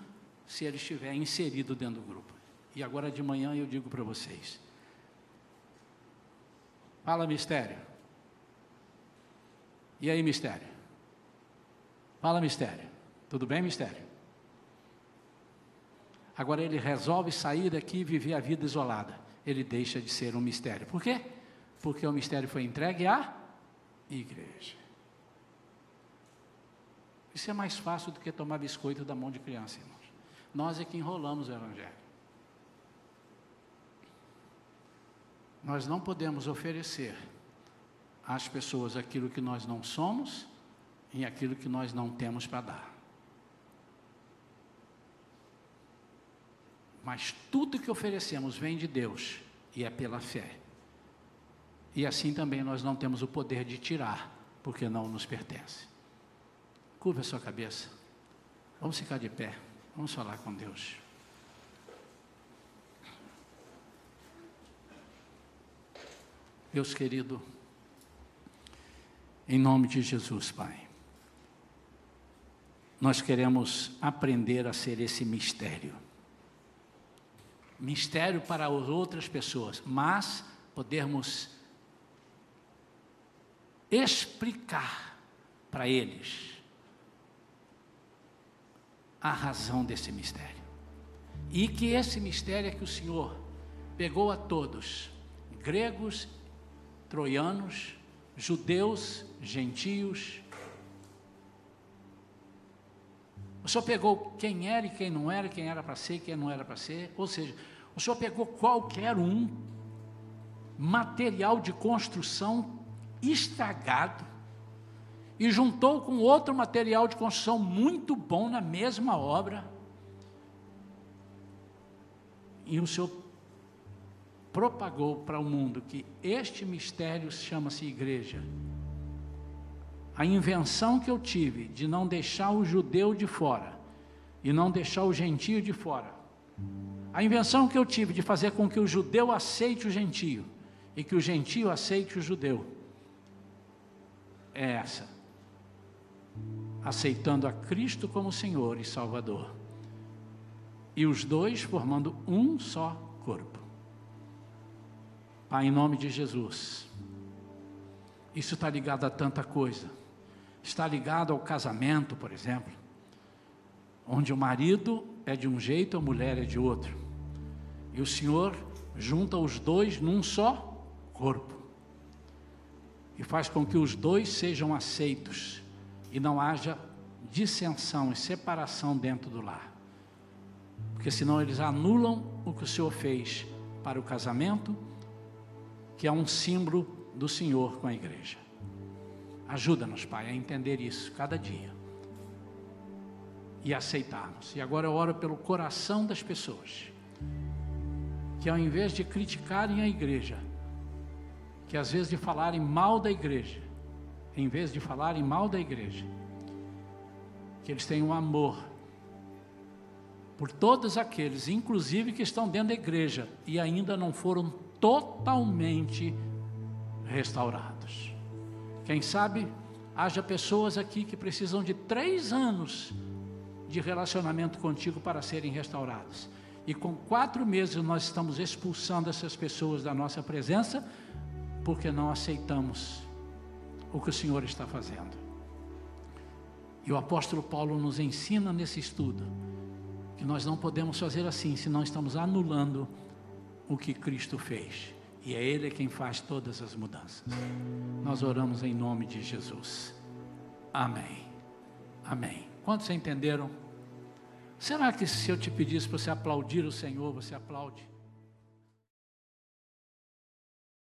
se 0.47 0.65
ele 0.65 0.77
estiver 0.77 1.15
inserido 1.15 1.75
dentro 1.75 2.01
do 2.01 2.07
grupo. 2.07 2.33
E 2.77 2.83
agora 2.83 3.11
de 3.11 3.23
manhã 3.23 3.55
eu 3.57 3.67
digo 3.67 3.91
para 3.91 4.05
vocês. 4.05 4.61
Fala 7.05 7.27
mistério. 7.27 7.79
E 10.01 10.11
aí, 10.11 10.23
mistério? 10.23 10.67
Fala 12.21 12.41
mistério. 12.41 12.89
Tudo 13.29 13.47
bem, 13.47 13.63
mistério? 13.63 14.14
Agora 16.37 16.63
ele 16.63 16.79
resolve 16.79 17.31
sair 17.31 17.71
daqui 17.71 17.99
e 17.99 18.05
viver 18.05 18.35
a 18.35 18.41
vida 18.41 18.65
isolada. 18.65 19.19
Ele 19.47 19.63
deixa 19.63 20.01
de 20.01 20.11
ser 20.11 20.35
um 20.35 20.41
mistério. 20.41 20.87
Por 20.87 21.03
quê? 21.03 21.21
Porque 21.81 22.07
o 22.07 22.13
mistério 22.13 22.49
foi 22.49 22.63
entregue 22.65 23.07
à 23.07 23.35
igreja. 24.11 24.77
Isso 27.35 27.51
é 27.51 27.55
mais 27.55 27.77
fácil 27.77 28.13
do 28.13 28.21
que 28.21 28.31
tomar 28.31 28.59
biscoito 28.59 29.05
da 29.05 29.15
mão 29.15 29.31
de 29.31 29.39
criança, 29.39 29.79
irmãos. 29.79 30.13
Nós 30.55 30.81
é 30.81 30.85
que 30.85 30.97
enrolamos 30.97 31.49
o 31.49 31.53
Evangelho. 31.53 32.05
Nós 35.63 35.87
não 35.87 35.99
podemos 35.99 36.47
oferecer 36.47 37.17
às 38.27 38.47
pessoas 38.47 38.97
aquilo 38.97 39.29
que 39.29 39.41
nós 39.41 39.67
não 39.67 39.83
somos 39.83 40.47
e 41.13 41.25
aquilo 41.25 41.57
que 41.57 41.69
nós 41.69 41.93
não 41.93 42.11
temos 42.11 42.47
para 42.47 42.61
dar. 42.61 42.94
Mas 47.05 47.35
tudo 47.51 47.79
que 47.79 47.91
oferecemos 47.91 48.57
vem 48.57 48.79
de 48.79 48.89
Deus 48.89 49.41
e 49.77 49.85
é 49.85 49.91
pela 49.91 50.21
fé. 50.21 50.59
E 51.95 52.07
assim 52.07 52.33
também 52.33 52.65
nós 52.65 52.83
não 52.83 52.97
temos 52.97 53.23
o 53.23 53.29
poder 53.29 53.65
de 53.65 53.77
tirar, 53.77 54.33
porque 54.63 54.89
não 54.89 55.07
nos 55.07 55.27
pertence. 55.27 55.87
Curva 56.99 57.21
a 57.21 57.25
sua 57.25 57.39
cabeça. 57.39 57.89
Vamos 58.81 58.99
ficar 58.99 59.19
de 59.19 59.29
pé. 59.29 59.55
Vamos 59.95 60.15
falar 60.15 60.39
com 60.39 60.53
Deus. 60.53 60.97
Deus 66.73 66.93
querido, 66.93 67.41
em 69.47 69.59
nome 69.59 69.87
de 69.87 70.03
Jesus, 70.03 70.51
Pai, 70.51 70.89
nós 73.01 73.21
queremos 73.21 73.93
aprender 74.01 74.67
a 74.67 74.73
ser 74.73 74.99
esse 74.99 75.25
mistério 75.25 76.04
mistério 77.85 78.41
para 78.41 78.67
as 78.67 78.89
outras 78.89 79.29
pessoas, 79.29 79.83
mas 79.85 80.43
podermos 80.75 81.51
explicar 83.91 85.19
para 85.71 85.87
eles 85.87 86.55
a 89.21 89.33
razão 89.33 89.85
desse 89.85 90.11
mistério. 90.11 90.65
E 91.51 91.69
que 91.69 91.93
esse 91.93 92.19
mistério 92.21 92.69
é 92.69 92.73
que 92.73 92.83
o 92.83 92.87
Senhor 92.87 93.37
pegou 93.97 94.33
a 94.33 94.37
todos, 94.37 95.11
gregos, 95.63 96.27
troianos, 97.09 97.95
judeus, 98.37 99.25
gentios, 99.41 100.43
O 103.65 103.69
Senhor 103.69 103.83
pegou 103.83 104.37
quem 104.39 104.69
era 104.69 104.87
e 104.87 104.91
quem 104.91 105.09
não 105.09 105.33
era, 105.33 105.49
quem 105.49 105.71
era 105.71 105.83
para 105.83 105.97
ser 105.97 106.17
e 106.17 106.19
quem 106.19 106.37
não 106.37 106.51
era 106.51 106.63
para 106.63 106.77
ser. 106.77 107.11
Ou 107.17 107.27
seja, 107.27 107.55
o 107.97 108.01
Senhor 108.01 108.17
pegou 108.17 108.47
qualquer 108.47 109.17
um 109.17 109.49
material 110.79 111.61
de 111.61 111.73
construção 111.73 112.81
estragado 113.23 114.25
e 115.39 115.51
juntou 115.51 116.01
com 116.01 116.19
outro 116.19 116.55
material 116.55 117.07
de 117.07 117.17
construção 117.17 117.59
muito 117.59 118.15
bom 118.15 118.49
na 118.49 118.61
mesma 118.61 119.17
obra. 119.17 119.65
E 122.67 122.81
o 122.81 122.87
Senhor 122.87 123.11
propagou 124.53 125.17
para 125.17 125.39
o 125.39 125.45
mundo 125.45 125.81
que 125.81 126.05
este 126.23 126.65
mistério 126.65 127.31
chama-se 127.31 127.85
igreja 127.85 128.43
a 130.17 130.25
invenção 130.25 131.01
que 131.01 131.11
eu 131.11 131.19
tive 131.19 131.67
de 131.69 131.89
não 131.89 132.07
deixar 132.07 132.51
o 132.53 132.65
judeu 132.65 133.15
de 133.15 133.27
fora 133.27 133.77
e 134.43 134.53
não 134.53 134.71
deixar 134.71 135.03
o 135.05 135.13
gentio 135.13 135.61
de 135.61 135.73
fora, 135.73 136.15
a 137.15 137.23
invenção 137.23 137.67
que 137.67 137.79
eu 137.79 137.87
tive 137.87 138.13
de 138.13 138.21
fazer 138.21 138.51
com 138.51 138.69
que 138.69 138.79
o 138.79 138.87
judeu 138.87 139.33
aceite 139.33 139.87
o 139.87 139.91
gentio 139.91 140.45
e 140.95 141.03
que 141.03 141.15
o 141.15 141.21
gentio 141.21 141.71
aceite 141.71 142.19
o 142.19 142.23
judeu, 142.23 142.67
é 144.53 144.73
essa. 144.73 145.09
Aceitando 146.85 147.47
a 147.47 147.53
Cristo 147.53 148.07
como 148.07 148.31
Senhor 148.31 148.79
e 148.79 148.85
Salvador. 148.85 149.55
E 150.95 151.07
os 151.07 151.25
dois 151.25 151.63
formando 151.63 152.17
um 152.27 152.59
só 152.59 152.91
corpo. 153.25 153.59
Pai, 155.49 155.67
em 155.67 155.71
nome 155.71 155.97
de 155.97 156.11
Jesus. 156.11 156.87
Isso 158.35 158.55
está 158.55 158.69
ligado 158.69 159.05
a 159.05 159.11
tanta 159.11 159.43
coisa 159.43 159.89
está 160.65 160.89
ligado 160.89 161.33
ao 161.33 161.39
casamento, 161.39 162.17
por 162.17 162.33
exemplo, 162.33 162.73
onde 164.07 164.33
o 164.33 164.37
marido 164.37 165.07
é 165.27 165.37
de 165.37 165.47
um 165.47 165.61
jeito, 165.61 165.99
a 165.99 166.01
mulher 166.01 166.39
é 166.39 166.45
de 166.45 166.59
outro, 166.59 166.97
e 167.95 168.03
o 168.03 168.07
Senhor 168.07 168.55
junta 168.97 169.39
os 169.39 169.59
dois 169.59 170.01
num 170.01 170.23
só 170.23 170.85
corpo 171.13 171.55
e 173.17 173.23
faz 173.23 173.49
com 173.49 173.65
que 173.65 173.79
os 173.79 173.95
dois 173.95 174.29
sejam 174.29 174.75
aceitos 174.75 175.63
e 176.11 176.19
não 176.19 176.41
haja 176.41 176.77
dissensão 177.31 178.13
e 178.13 178.17
separação 178.17 178.97
dentro 178.97 179.31
do 179.31 179.41
lar. 179.41 179.73
Porque 180.95 181.11
senão 181.11 181.41
eles 181.41 181.61
anulam 181.61 182.25
o 182.45 182.53
que 182.53 182.65
o 182.65 182.67
Senhor 182.67 182.91
fez 182.91 183.47
para 183.83 183.99
o 183.99 184.03
casamento, 184.03 184.77
que 185.97 186.07
é 186.07 186.13
um 186.13 186.27
símbolo 186.27 186.87
do 187.15 187.29
Senhor 187.29 187.77
com 187.77 187.87
a 187.87 187.95
igreja. 187.95 188.39
Ajuda-nos, 189.49 190.05
Pai, 190.05 190.27
a 190.27 190.35
entender 190.35 190.81
isso 190.81 191.13
cada 191.13 191.39
dia 191.39 191.73
e 193.63 193.73
aceitarmos. 193.73 194.55
E 194.57 194.61
agora 194.61 194.87
eu 194.87 194.93
oro 194.93 195.15
pelo 195.15 195.37
coração 195.37 196.05
das 196.05 196.23
pessoas, 196.23 196.91
que 198.45 198.51
ao 198.51 198.59
invés 198.59 198.93
de 198.93 199.03
criticarem 199.03 199.81
a 199.81 199.89
igreja, 199.89 200.37
que 201.67 201.79
às 201.79 201.93
vezes 201.93 202.11
de 202.11 202.19
falarem 202.19 202.61
mal 202.61 203.01
da 203.01 203.11
igreja, 203.11 203.59
em 204.37 204.49
vez 204.49 204.71
de 204.71 204.81
falarem 204.81 205.23
mal 205.23 205.49
da 205.49 205.59
igreja, 205.59 206.05
que 207.65 207.73
eles 207.73 207.87
tenham 207.87 208.13
amor 208.13 208.63
por 210.37 210.53
todos 210.53 210.99
aqueles, 210.99 211.49
inclusive 211.49 212.13
que 212.13 212.21
estão 212.21 212.47
dentro 212.47 212.69
da 212.69 212.75
igreja 212.75 213.27
e 213.47 213.59
ainda 213.59 213.97
não 213.97 214.13
foram 214.13 214.53
totalmente 214.79 216.15
restaurados. 217.07 218.13
Quem 218.85 219.01
sabe 219.01 219.49
haja 219.97 220.23
pessoas 220.23 220.77
aqui 220.77 221.03
que 221.03 221.17
precisam 221.17 221.63
de 221.63 221.73
três 221.73 222.31
anos 222.31 222.93
de 223.71 223.81
relacionamento 223.81 224.59
contigo 224.59 225.01
para 225.01 225.23
serem 225.23 225.51
restauradas. 225.51 226.29
E 226.67 226.73
com 226.73 226.95
quatro 226.95 227.45
meses 227.45 227.77
nós 227.77 228.05
estamos 228.05 228.39
expulsando 228.39 229.11
essas 229.11 229.37
pessoas 229.37 229.83
da 229.83 229.93
nossa 229.93 230.23
presença, 230.23 230.87
porque 231.65 231.91
não 231.91 232.11
aceitamos 232.11 233.03
o 233.93 234.01
que 234.01 234.11
o 234.11 234.13
Senhor 234.13 234.43
está 234.45 234.67
fazendo. 234.67 235.17
E 236.87 236.93
o 236.93 236.97
apóstolo 236.97 237.43
Paulo 237.43 237.79
nos 237.79 237.99
ensina 237.99 238.53
nesse 238.53 238.81
estudo 238.81 239.25
que 240.17 240.25
nós 240.25 240.45
não 240.45 240.57
podemos 240.57 240.99
fazer 240.99 241.27
assim, 241.27 241.57
senão 241.57 241.83
estamos 241.83 242.17
anulando 242.17 242.89
o 243.69 243.77
que 243.77 243.93
Cristo 243.93 244.39
fez. 244.39 244.95
E 245.25 245.35
é 245.35 245.43
Ele 245.43 245.71
quem 245.71 245.89
faz 245.89 246.21
todas 246.21 246.61
as 246.61 246.75
mudanças. 246.75 247.25
Nós 248.03 248.23
oramos 248.23 248.63
em 248.63 248.75
nome 248.75 249.07
de 249.07 249.23
Jesus. 249.23 249.95
Amém. 250.73 251.27
Amém. 252.05 252.47
Quantos 252.63 252.89
entenderam? 252.91 253.51
Será 254.65 254.91
que 254.91 255.07
se 255.07 255.31
eu 255.31 255.37
te 255.37 255.51
pedisse 255.51 255.87
para 255.87 255.99
você 255.99 256.11
aplaudir 256.11 256.65
o 256.65 256.73
Senhor, 256.73 257.13
você 257.13 257.35
aplaude? 257.35 257.87